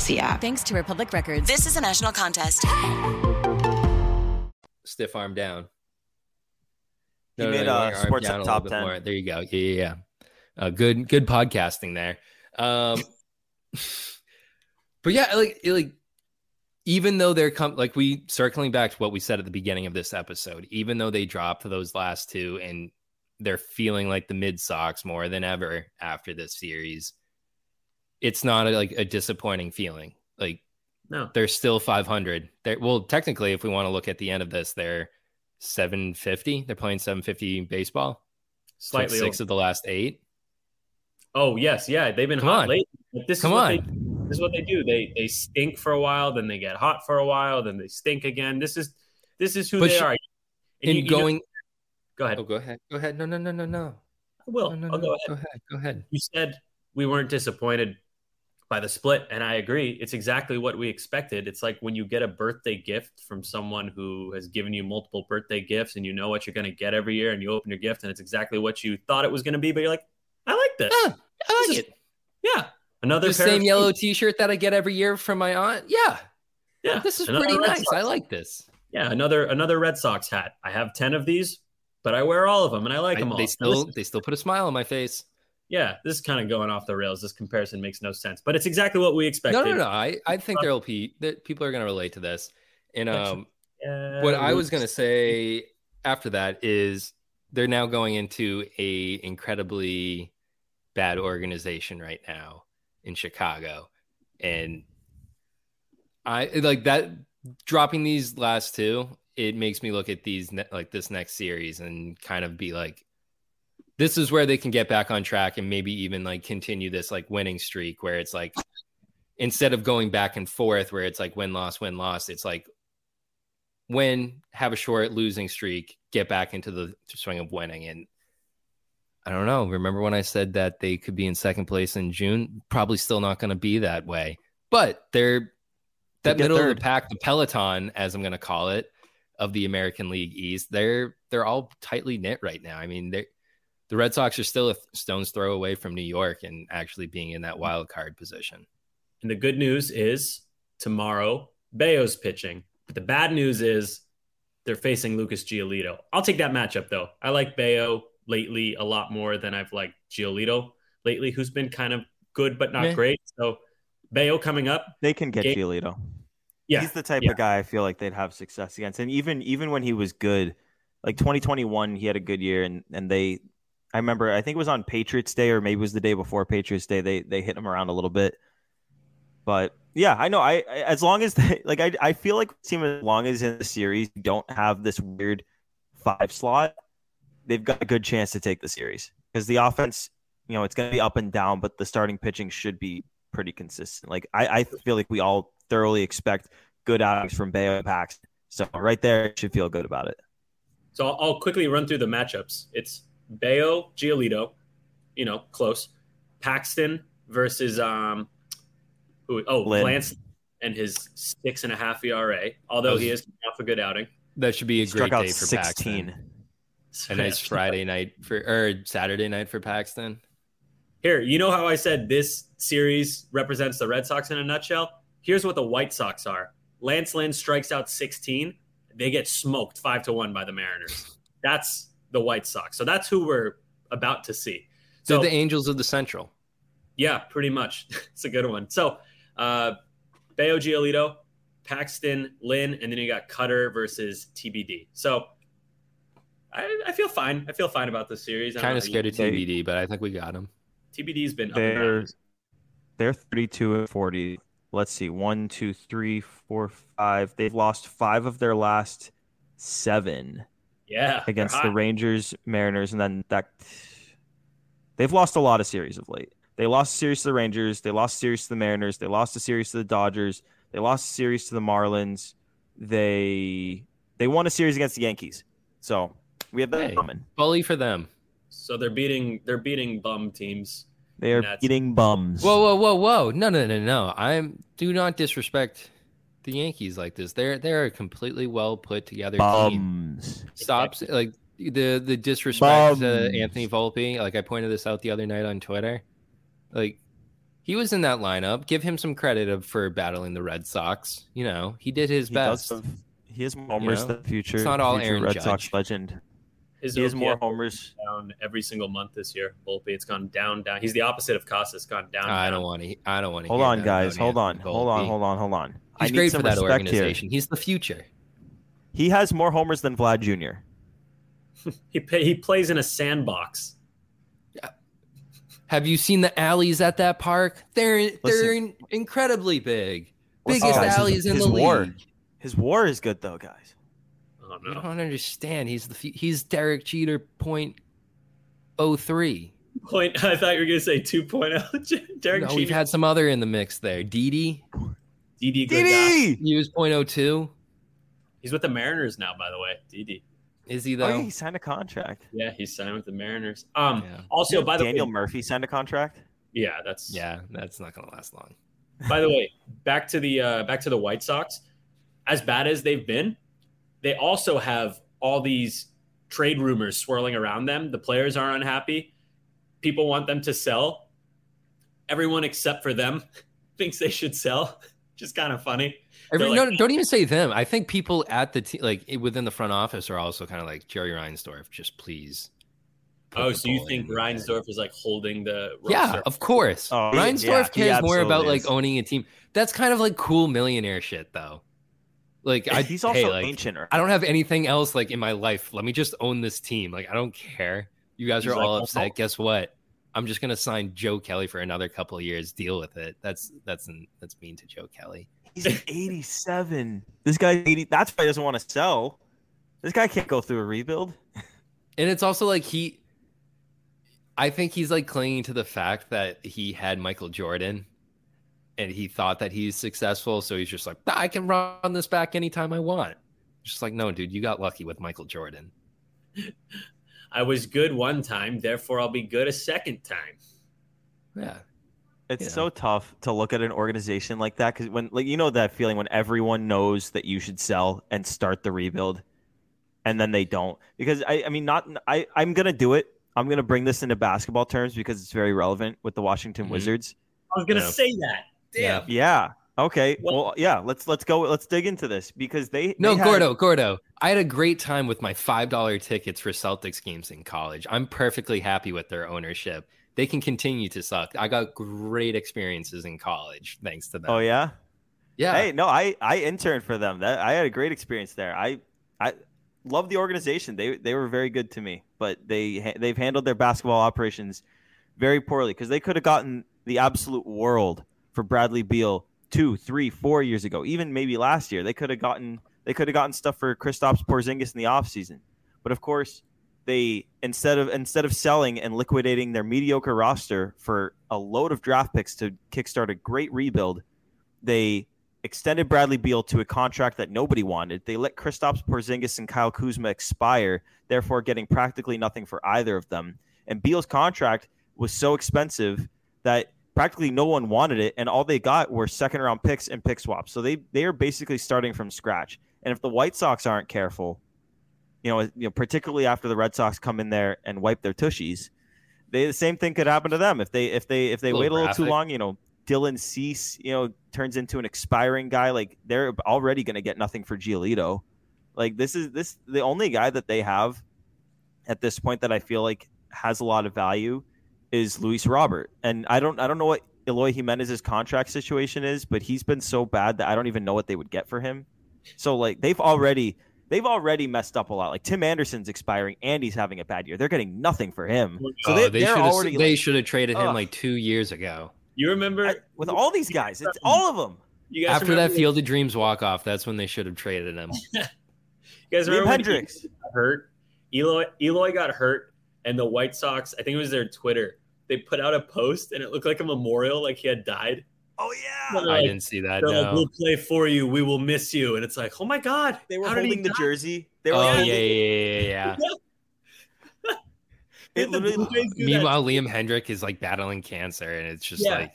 [0.00, 0.40] Audacy app.
[0.40, 1.46] Thanks to Republic Records.
[1.46, 2.64] This is a national contest.
[4.84, 5.66] Stiff arm down.
[7.36, 8.82] He no, made no, uh, sports up top ten.
[8.82, 9.00] More.
[9.00, 9.40] There you go.
[9.40, 9.94] Yeah, yeah, yeah.
[10.56, 12.18] Uh, good, good podcasting there.
[12.58, 13.00] Um,
[15.02, 15.92] but yeah, like, like
[16.86, 19.86] even though they're come like we circling back to what we said at the beginning
[19.86, 22.90] of this episode, even though they dropped those last two and
[23.38, 27.12] they're feeling like the mid socks more than ever after this series,
[28.20, 30.14] it's not a, like a disappointing feeling.
[30.38, 30.60] Like
[31.08, 31.30] No.
[31.34, 32.48] they're still 500.
[32.64, 35.10] They're well, technically, if we want to look at the end of this, they're
[35.60, 36.64] 750.
[36.66, 38.24] They're playing 750 baseball.
[38.78, 39.18] Slightly.
[39.18, 39.44] six over.
[39.44, 40.22] of the last eight.
[41.34, 42.68] Oh yes, yeah, they've been Come hot on.
[42.68, 42.88] lately.
[43.12, 43.70] But this Come is what on.
[43.76, 44.82] They, this is what they do.
[44.84, 47.88] They they stink for a while, then they get hot for a while, then they
[47.88, 48.58] stink again.
[48.58, 48.94] This is
[49.38, 50.10] this is who But they sh- are.
[50.10, 50.18] And
[50.82, 51.40] And you- you know- going,
[52.16, 52.38] go ahead.
[52.38, 53.18] oh, go ahead, go ahead.
[53.18, 53.94] No, no, no, no, no.
[54.40, 54.70] I will.
[54.70, 54.98] No, no, no.
[54.98, 55.20] go ahead.
[55.28, 55.60] Go ahead.
[55.70, 56.04] Go ahead.
[56.10, 56.54] You said
[56.94, 57.96] we weren't disappointed
[58.70, 59.98] by the split, and I agree.
[60.00, 61.46] It's exactly what we expected.
[61.48, 65.26] It's like when you get a birthday gift from someone who has given you multiple
[65.28, 67.68] birthday gifts, and you know what you're going to get every year, and you open
[67.70, 69.90] your gift, and it's exactly what you thought it was going to be, but you're
[69.90, 70.06] like,
[70.46, 70.92] I like this.
[70.94, 71.16] Ah,
[71.48, 71.94] I like This is- it.
[72.42, 72.66] Yeah,
[73.02, 73.92] another The same of yellow.
[73.92, 75.84] T-shirt that I get every year from my aunt.
[75.88, 76.16] Yeah,
[76.82, 77.78] Yeah, this is another pretty Red nice.
[77.78, 78.70] Sox I like this.
[78.92, 80.52] Yeah, another another Red Sox hat.
[80.64, 81.58] I have ten of these,
[82.02, 83.36] but I wear all of them, and I like I- them all.
[83.38, 85.24] they still they still put a smile on my face.
[85.70, 87.22] Yeah, this is kind of going off the rails.
[87.22, 89.64] This comparison makes no sense, but it's exactly what we expected.
[89.64, 89.86] No, no, no.
[89.86, 92.50] I, I think there'll be that people are going to relate to this.
[92.94, 93.46] And um,
[93.86, 95.64] Uh, what I was going to say
[96.04, 97.12] after that is
[97.52, 100.32] they're now going into a incredibly
[100.94, 102.64] bad organization right now
[103.04, 103.88] in Chicago,
[104.40, 104.82] and
[106.26, 107.10] I like that
[107.64, 109.08] dropping these last two.
[109.36, 112.72] It makes me look at these ne- like this next series and kind of be
[112.72, 113.06] like,
[114.00, 117.10] this is where they can get back on track and maybe even like continue this
[117.10, 118.54] like winning streak where it's like
[119.36, 122.66] instead of going back and forth where it's like win loss win loss it's like
[123.90, 127.88] win have a short losing streak get back into the swing of winning.
[127.88, 128.06] And
[129.26, 129.66] i don't know.
[129.66, 132.62] Remember when i said that they could be in second place in june?
[132.70, 134.38] Probably still not going to be that way.
[134.70, 135.52] But they're
[136.22, 138.90] that middle of the pack the peloton as i'm going to call it
[139.38, 142.78] of the american league east they're they're all tightly knit right now.
[142.78, 143.26] I mean they
[143.90, 147.32] the red sox are still a stone's throw away from new york and actually being
[147.32, 148.66] in that wild card position
[149.22, 150.40] And the good news is
[150.78, 152.64] tomorrow, Bello's pitching.
[152.86, 154.00] But the bad news is
[154.64, 155.98] they're facing Lucas Giolito.
[156.12, 157.08] I'll take that matchup though.
[157.22, 160.70] I like Bello lately a lot more than I've liked Giolito
[161.04, 162.00] lately, who's been kind of
[162.32, 162.94] good but not Meh.
[162.94, 163.20] great.
[163.38, 163.58] So
[164.10, 164.86] Bello coming up.
[165.02, 165.98] They can get Game- Giolito.
[166.66, 166.80] Yeah.
[166.80, 167.32] He's the type yeah.
[167.32, 168.98] of guy I feel like they'd have success against.
[169.00, 170.54] And even even when he was good,
[171.04, 173.40] like 2021, he had a good year, and and they,
[173.92, 176.14] I remember, I think it was on Patriots Day or maybe it was the day
[176.14, 177.00] before Patriots Day.
[177.00, 178.36] They they hit him around a little bit,
[179.44, 180.40] but yeah, I know.
[180.40, 183.42] I, I as long as they like, I I feel like team as long as
[183.42, 185.44] in the series don't have this weird
[186.04, 186.74] five slot,
[187.46, 190.10] they've got a good chance to take the series because the offense,
[190.48, 193.04] you know, it's going to be up and down, but the starting pitching should be
[193.32, 194.10] pretty consistent.
[194.10, 196.48] Like I, I feel like we all thoroughly expect
[196.84, 198.28] good outings from Bello Paxton.
[198.48, 200.18] So right there, should feel good about it.
[200.92, 202.66] So I'll quickly run through the matchups.
[202.72, 204.52] It's Bello, Giolito,
[205.16, 205.88] you know, close.
[206.40, 208.28] Paxton versus um,
[209.28, 209.42] who?
[209.46, 209.84] Oh, Lynn.
[209.84, 210.14] Lance
[210.62, 212.50] and his six and a half ERA.
[212.68, 214.06] Although he is coming off a good outing.
[214.36, 216.06] that should be a great day for 16.
[216.06, 216.14] paxton
[217.08, 220.20] a nice friday night for or saturday night for paxton
[221.02, 224.90] Here, you know how I said this series represents the Red Sox in a nutshell?
[225.22, 226.52] Here's what the White Sox are.
[226.80, 228.54] Lance Lynn strikes out 16.
[228.96, 231.16] They get smoked five to one by the Mariners.
[231.42, 232.76] That's the White Sox.
[232.76, 233.56] So that's who we're
[233.90, 234.66] about to see.
[235.06, 236.32] they're So the angels of the central
[236.96, 237.86] yeah, pretty much.
[238.12, 238.68] it's a good one.
[238.68, 238.98] So
[239.36, 239.72] uh
[240.36, 241.16] Bello Giolito,
[241.64, 244.88] Paxton, Lynn, and then you got Kutter versus TBD.
[244.92, 245.24] So
[246.52, 247.46] I, I feel fine.
[247.48, 248.54] I feel fine about this series.
[248.56, 250.48] Kind of scared of They- tbd but i think we got him
[250.96, 252.06] TBD's been up They're down.
[252.98, 254.40] they're 32 and 40.
[254.72, 257.34] Let's see, one, two, three, four, five.
[257.36, 259.10] They've lost five of their last
[259.56, 260.44] seven
[260.90, 261.70] Yeah, against the.
[261.70, 263.46] Rangers, Mariners, and then that.
[264.96, 266.32] They've lost a lot of series of late.
[266.56, 267.80] They lost a series to the Rangers.
[267.80, 268.98] They lost a series to the Mariners.
[268.98, 270.42] They lost a series to the Dodgers.
[270.72, 272.34] They lost a series to the Marlins.
[272.76, 273.84] They
[274.18, 275.44] they won a series against the Yankees.
[275.80, 276.14] So
[276.52, 276.94] we have that Hey.
[276.96, 277.24] coming.
[277.36, 278.08] bully for them
[278.50, 280.86] So they're beating they're beating bum teams.
[281.18, 282.42] They are beating bums.
[282.42, 285.90] whoa whoa whoa whoa no no no no i'm do not disrespect
[286.44, 290.44] the yankees like this they're they're a completely well put together team Bums.
[290.54, 295.10] stop s- like the the disrespect to anthony volpe like i pointed this out the
[295.10, 296.02] other night on twitter
[296.72, 296.98] like
[297.62, 301.26] he was in that lineup give him some credit of, for battling the red sox
[301.34, 302.84] you know he did his He does best have-
[303.32, 304.56] he has moments know, the future.
[304.56, 305.44] it's not all future Aaron Red Judge.
[305.44, 306.20] Sox legend.
[306.82, 307.94] His He has more homers.
[308.04, 309.54] down every single month this year.
[309.66, 310.80] Volpe, it's gone down, down.
[310.80, 311.76] He's the opposite of Costa.
[311.76, 312.24] It's gone down.
[312.28, 312.54] I down.
[312.54, 312.96] don't want to.
[313.06, 313.48] I don't want to.
[313.48, 314.16] Hold on, guys.
[314.16, 314.58] Hold on.
[314.60, 315.06] Hold on.
[315.06, 315.38] Hold on.
[315.38, 315.74] Hold on.
[315.96, 316.92] I He's need great some for that respect here.
[317.02, 317.28] organization.
[317.30, 318.06] He's the future.
[318.94, 320.60] He has more homers than Vlad Jr.
[321.90, 323.76] He pay, he plays in a sandbox.
[325.66, 327.62] Have you seen the alleys at that park?
[327.74, 330.12] They're they're in, incredibly big.
[330.46, 331.80] Listen, Biggest guys, his- alleys in his the war.
[331.84, 331.94] league.
[332.38, 333.74] His WAR is good though, guys.
[334.64, 334.82] Oh You no!
[334.82, 335.68] don't understand.
[335.68, 337.76] He's the fu- he's Derek Jeter point
[338.78, 339.52] oh three.
[339.88, 340.22] Point.
[340.24, 341.28] I thought you were gonna say 2.0.
[341.28, 342.06] point oh.
[342.20, 342.56] Derek No, Jeter.
[342.56, 344.02] we've had some other in the mix there.
[344.02, 344.64] Didi,
[345.40, 345.68] DD.
[345.68, 346.08] good guy.
[346.08, 346.38] Didi.
[346.42, 347.48] he was point oh two.
[348.42, 349.74] He's with the Mariners now, by the way.
[349.92, 350.22] DD.
[350.66, 351.08] Is he Oh, though?
[351.16, 352.26] yeah, he signed a contract.
[352.32, 353.66] Yeah, he's signed with the Mariners.
[353.74, 354.02] Um.
[354.04, 354.20] Yeah.
[354.30, 356.18] Also, by the way Daniel way, Murphy signed a contract.
[356.52, 358.54] yeah, that's yeah, that's not gonna last long.
[359.08, 359.50] By the way,
[359.84, 361.60] back to the uh, back to the White Sox.
[362.26, 363.36] As bad as they've been,
[364.02, 365.86] they also have all these
[366.28, 367.90] trade rumors swirling around them.
[367.90, 369.14] The players are unhappy.
[369.80, 371.08] People want them to sell.
[372.08, 373.22] Everyone except for them
[373.78, 374.80] thinks they should sell.
[375.16, 375.96] Just kind of funny.
[376.32, 377.52] Every, They're no, don't even say them.
[377.52, 380.66] I think people at the te- like within the front office are also kind of
[380.66, 381.68] like Jerry Reinsdorf.
[381.70, 382.48] Just please.
[383.36, 384.08] Oh, so you think.
[384.08, 386.22] Reinsdorf is like holding the Yeah, roster?
[386.24, 386.90] of course.
[386.90, 387.44] Oh, Reinsdorf
[387.76, 389.26] yeah, cares more about absolutely like owning a team.
[389.52, 391.60] That's kind of like cool millionaire shit, though.
[392.42, 393.78] Like, I, He's also hey, like, ancient.
[393.92, 395.72] I don't have anything else like in my life.
[395.74, 396.90] Let me just own this team.
[396.90, 397.88] Like, I don't care.
[398.16, 399.08] You guys He's are like, all upset.
[399.08, 399.74] no." Guess what?
[400.14, 402.52] I'm just gonna sign Joe Kelly for another couple of years.
[402.52, 403.16] Deal with it.
[403.22, 403.88] That's that's
[404.20, 405.28] that's mean to Joe Kelly.
[405.54, 407.04] He's 87.
[407.24, 407.84] This guy's 80.
[407.84, 409.18] That's why he doesn't want to sell.
[409.82, 411.12] This guy can't go through a rebuild.
[411.98, 413.00] And it's also like he,
[414.38, 417.84] I think he's like clinging to the fact that he had Michael Jordan,
[418.80, 420.40] and he thought that he's successful.
[420.40, 423.14] So he's just like, I can run this back anytime I want.
[423.62, 425.70] Just like, no, dude, you got lucky with Michael Jordan.
[427.32, 430.36] I was good one time, therefore I'll be good a second time.
[431.36, 431.58] Yeah.
[432.30, 432.48] It's Yeah.
[432.48, 435.72] so tough to look at an organization like that because when, like, you know, that
[435.72, 439.22] feeling when everyone knows that you should sell and start the rebuild,
[440.06, 440.78] and then they don't.
[440.96, 443.06] Because I, I mean, not I, I'm gonna do it.
[443.36, 446.70] I'm gonna bring this into basketball terms because it's very relevant with the Washington Mhm.
[446.70, 447.14] Wizards.
[447.54, 447.90] I was gonna Yeah.
[447.90, 448.44] say that.
[448.72, 449.04] Damn.
[449.08, 449.52] Yeah.
[449.78, 450.16] Okay.
[450.20, 450.78] Well- Well, yeah.
[450.80, 451.40] Let's let's go.
[451.40, 453.98] Let's dig into this because they No, they had- Gordo, Gordo.
[454.20, 457.86] I had a great time with my five dollar tickets for Celtics games in college.
[457.88, 459.88] I'm perfectly happy with their ownership.
[460.16, 461.30] They can continue to suck.
[461.38, 464.30] I got great experiences in college thanks to them.
[464.30, 464.70] Oh yeah.
[465.36, 465.54] yeah.
[465.54, 467.20] Hey, no, I I interned for them.
[467.20, 468.54] That I had a great experience there.
[468.54, 468.80] I
[469.18, 469.32] I
[469.84, 470.76] love the organization.
[470.76, 474.62] They they were very good to me, but they they've handled their basketball operations
[475.16, 478.04] very poorly because they could have gotten the absolute world
[478.40, 481.82] for Bradley Beal two, three, four years ago, even maybe last year.
[481.82, 485.40] They could have gotten they could have gotten stuff for Kristaps Porzingis in the offseason.
[485.82, 486.42] But of course,
[486.86, 491.82] they instead of instead of selling and liquidating their mediocre roster for a load of
[491.82, 494.00] draft picks to kickstart a great rebuild,
[494.62, 495.06] they
[495.44, 498.00] extended Bradley Beal to a contract that nobody wanted.
[498.06, 503.06] They let Kristaps Porzingis and Kyle Kuzma expire, therefore getting practically nothing for either of
[503.10, 503.38] them.
[503.66, 506.08] And Beal's contract was so expensive
[506.42, 510.04] that practically no one wanted it, and all they got were second round picks and
[510.04, 510.52] pick swaps.
[510.52, 512.58] So they they are basically starting from scratch.
[512.82, 514.40] And if the White Sox aren't careful,
[515.22, 518.14] you know, you know, particularly after the Red Sox come in there and wipe their
[518.14, 518.70] tushies,
[519.30, 521.56] they the same thing could happen to them if they if they if they A
[521.56, 522.30] wait a little too long.
[522.30, 525.70] You know, Dylan Cease, you know, turns into an expiring guy.
[525.70, 528.22] Like they're already going to get nothing for Giolito.
[528.74, 531.02] Like this is this the only guy that they have
[531.86, 534.42] at this point that I feel like has a lot of value
[534.92, 535.90] is Luis Robert.
[536.02, 539.80] And I don't I don't know what Eloy Jimenez's contract situation is, but he's been
[539.80, 541.86] so bad that I don't even know what they would get for him.
[542.36, 543.56] So like they've already
[543.88, 545.10] they've already messed up a lot.
[545.10, 547.36] Like Tim Anderson's expiring and he's having a bad year.
[547.36, 548.58] They're getting nothing for him.
[548.64, 550.74] Oh so Oh, they, they they're should already have they like, should have traded him
[550.74, 551.92] like two years ago.
[552.16, 554.58] You remember I- with all these guys, it's all of them.
[554.90, 557.36] you guys After remember that Field of Dreams walk off, that's when they should have
[557.36, 557.90] traded him.
[559.12, 560.00] You guys Liam remember when Hendriks.
[560.02, 560.70] he hurt?
[561.12, 562.49] Eloy Eloy got hurt,
[562.84, 564.78] and the White Sox, I think it was their Twitter,
[565.08, 568.04] they put out a post, and it looked like a memorial, like he had died.
[568.38, 569.00] Oh yeah.
[569.00, 569.82] They're I didn't see that.
[569.86, 571.06] they're like, we'll play for you.
[571.06, 571.96] We will miss you.
[571.96, 573.74] And it's like, oh my god, They were how holding the die?
[573.78, 574.28] jersey.
[574.44, 575.96] They were Oh yeah, yeah, yeah, yeah.
[577.26, 577.34] yeah.
[578.14, 579.10] it Did literally- Blue Jays do that?
[579.10, 581.94] Meanwhile, Liam Hendrick is like battling cancer, and it's just Yeah.
[581.98, 582.14] like,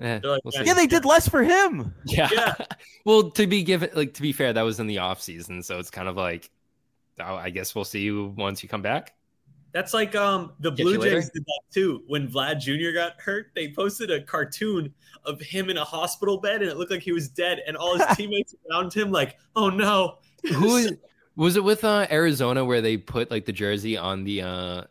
[0.00, 0.72] eh, like, we'll yeah, see.
[0.72, 1.94] They did less for him.
[2.06, 2.28] Yeah.
[2.32, 2.54] Yeah.
[3.04, 5.78] well, to be given, like to be fair, that was in the off season, so
[5.78, 6.50] it's kind of like,
[7.20, 9.14] oh, I guess we'll see you once you come back.
[9.72, 10.98] That's like um the Get Blue?
[10.98, 12.02] Jays did that too.
[12.08, 12.92] When Vlad Jr.
[12.92, 14.92] got hurt, they posted a cartoon
[15.24, 17.96] of him in a hospital bed, and it looked like he was dead, and all
[17.96, 20.18] his teammates around him like, oh no.
[20.54, 20.92] Who is?
[21.36, 24.82] Was it with uh, Arizona where they put like the jersey on the uh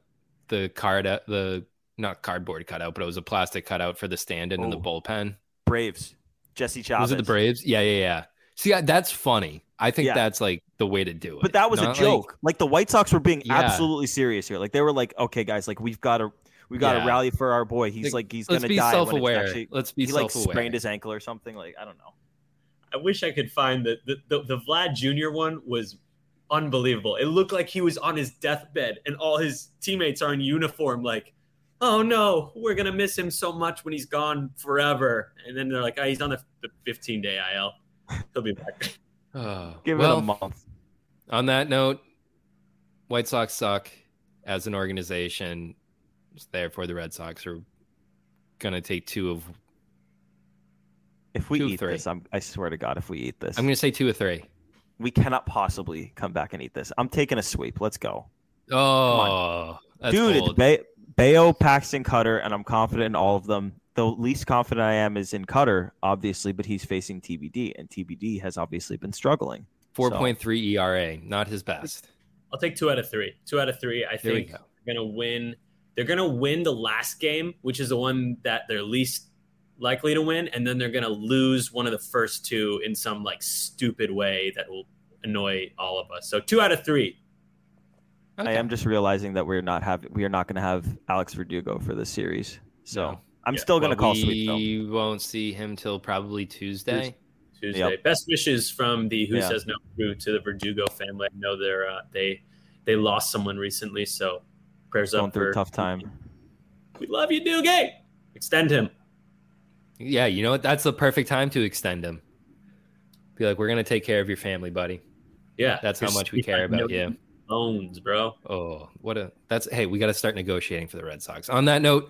[0.47, 1.65] the card uh, the
[1.97, 4.81] not cardboard cutout, but it was a plastic cutout for the stand-in in the Oh.
[5.01, 5.35] bullpen?
[5.65, 6.15] Braves.
[6.55, 7.01] Jesse Chavez.
[7.01, 7.65] Was it the Braves?
[7.65, 8.25] Yeah, yeah, yeah.
[8.55, 9.63] See, I- that's funny.
[9.79, 10.13] I think Yeah.
[10.15, 11.41] that's like the way to do it.
[11.41, 12.37] But that was a Not like- joke.
[12.41, 13.59] Like, the White Sox were being Yeah.
[13.59, 14.57] absolutely serious here.
[14.59, 16.31] Like they were like, okay, guys, like we've got to
[16.69, 17.07] we got to Yeah.
[17.07, 17.89] rally for our boy.
[17.89, 18.93] He's Like, like, he's gonna be die.
[18.93, 19.43] when it's self-aware.
[19.45, 20.53] actually- Let's be he like self-aware.
[20.53, 21.55] sprained his ankle or something.
[21.55, 22.13] Like I don't know.
[22.93, 25.31] I wish I could find the the, the the Vlad Jr.
[25.31, 25.97] one was
[26.51, 27.15] unbelievable.
[27.15, 31.03] It looked like he was on his deathbed and all his teammates are in uniform
[31.03, 31.33] like
[31.81, 35.31] Oh no, we're gonna miss him so much when he's gone forever.
[35.47, 37.71] And then they're like, oh, he's on the, the 15 day IL.
[38.33, 38.97] He'll be back.
[39.35, 40.65] Oh, Give well, it a month.
[41.29, 42.01] on that note,
[43.07, 43.89] White Sox suck
[44.43, 45.75] as an organization.
[46.51, 47.59] Therefore, the Red Sox are
[48.59, 49.43] gonna take two of.
[51.33, 51.93] If we eat three.
[51.93, 54.17] this, I'm, I swear to God, if we eat this, I'm gonna say two of
[54.17, 54.43] three.
[54.97, 56.91] we cannot possibly come back and eat this.
[56.97, 57.79] I'm taking a sweep.
[57.81, 58.27] Let's go,
[58.71, 60.39] Oh, that's dude.
[60.39, 60.49] bold.
[60.49, 63.73] It's ba- Bello, Paxton, Kutter, and I'm confident in all of them.
[63.99, 68.41] The least confident I am is in Kutter, obviously, but he's facing TBD, and TBD
[68.41, 69.65] has obviously been struggling.
[69.91, 72.07] Four point three ERA, not his best.
[72.53, 73.33] I'll take two out of three.
[73.45, 74.05] Two out of three.
[74.05, 74.57] I There think go.
[74.85, 75.53] they're gonna win.
[75.95, 79.31] They're gonna win the last game, which is the one that they're least
[79.79, 83.21] likely to win, and then they're gonna lose one of the first two in some
[83.21, 84.85] like stupid way that will
[85.25, 86.29] annoy all of us.
[86.29, 87.19] So two out of three.
[88.37, 91.33] I am just realizing that we're not have we are not going to have Alex
[91.33, 92.61] Verdugo for this series.
[92.85, 93.19] So No.
[93.45, 94.55] I'm Yeah, still going to Well, call sweep though.
[94.55, 97.15] We won't see him till probably Tuesday.
[97.59, 97.79] Tuesday.
[97.79, 98.03] Yep.
[98.03, 99.47] Best wishes from the Who Yeah.
[99.49, 101.27] Says No crew to the Verdugo family.
[101.31, 102.41] I know they're uh, they
[102.85, 104.41] they lost someone recently, so
[104.89, 106.11] prayers Going up through for a tough time.
[106.99, 107.91] We love you, Doogie.
[108.35, 108.89] Extend him.
[109.99, 110.63] Yeah, you know what?
[110.63, 112.21] That's the perfect time to extend him.
[113.35, 115.01] Be like, we're gonna take care of your family, buddy.
[115.57, 117.17] Yeah, That's how much we care about you.
[117.49, 118.35] Bones, bro.
[118.49, 121.49] Oh, what a that's hey, we got to start negotiating for the Red Sox.
[121.49, 122.09] On that note,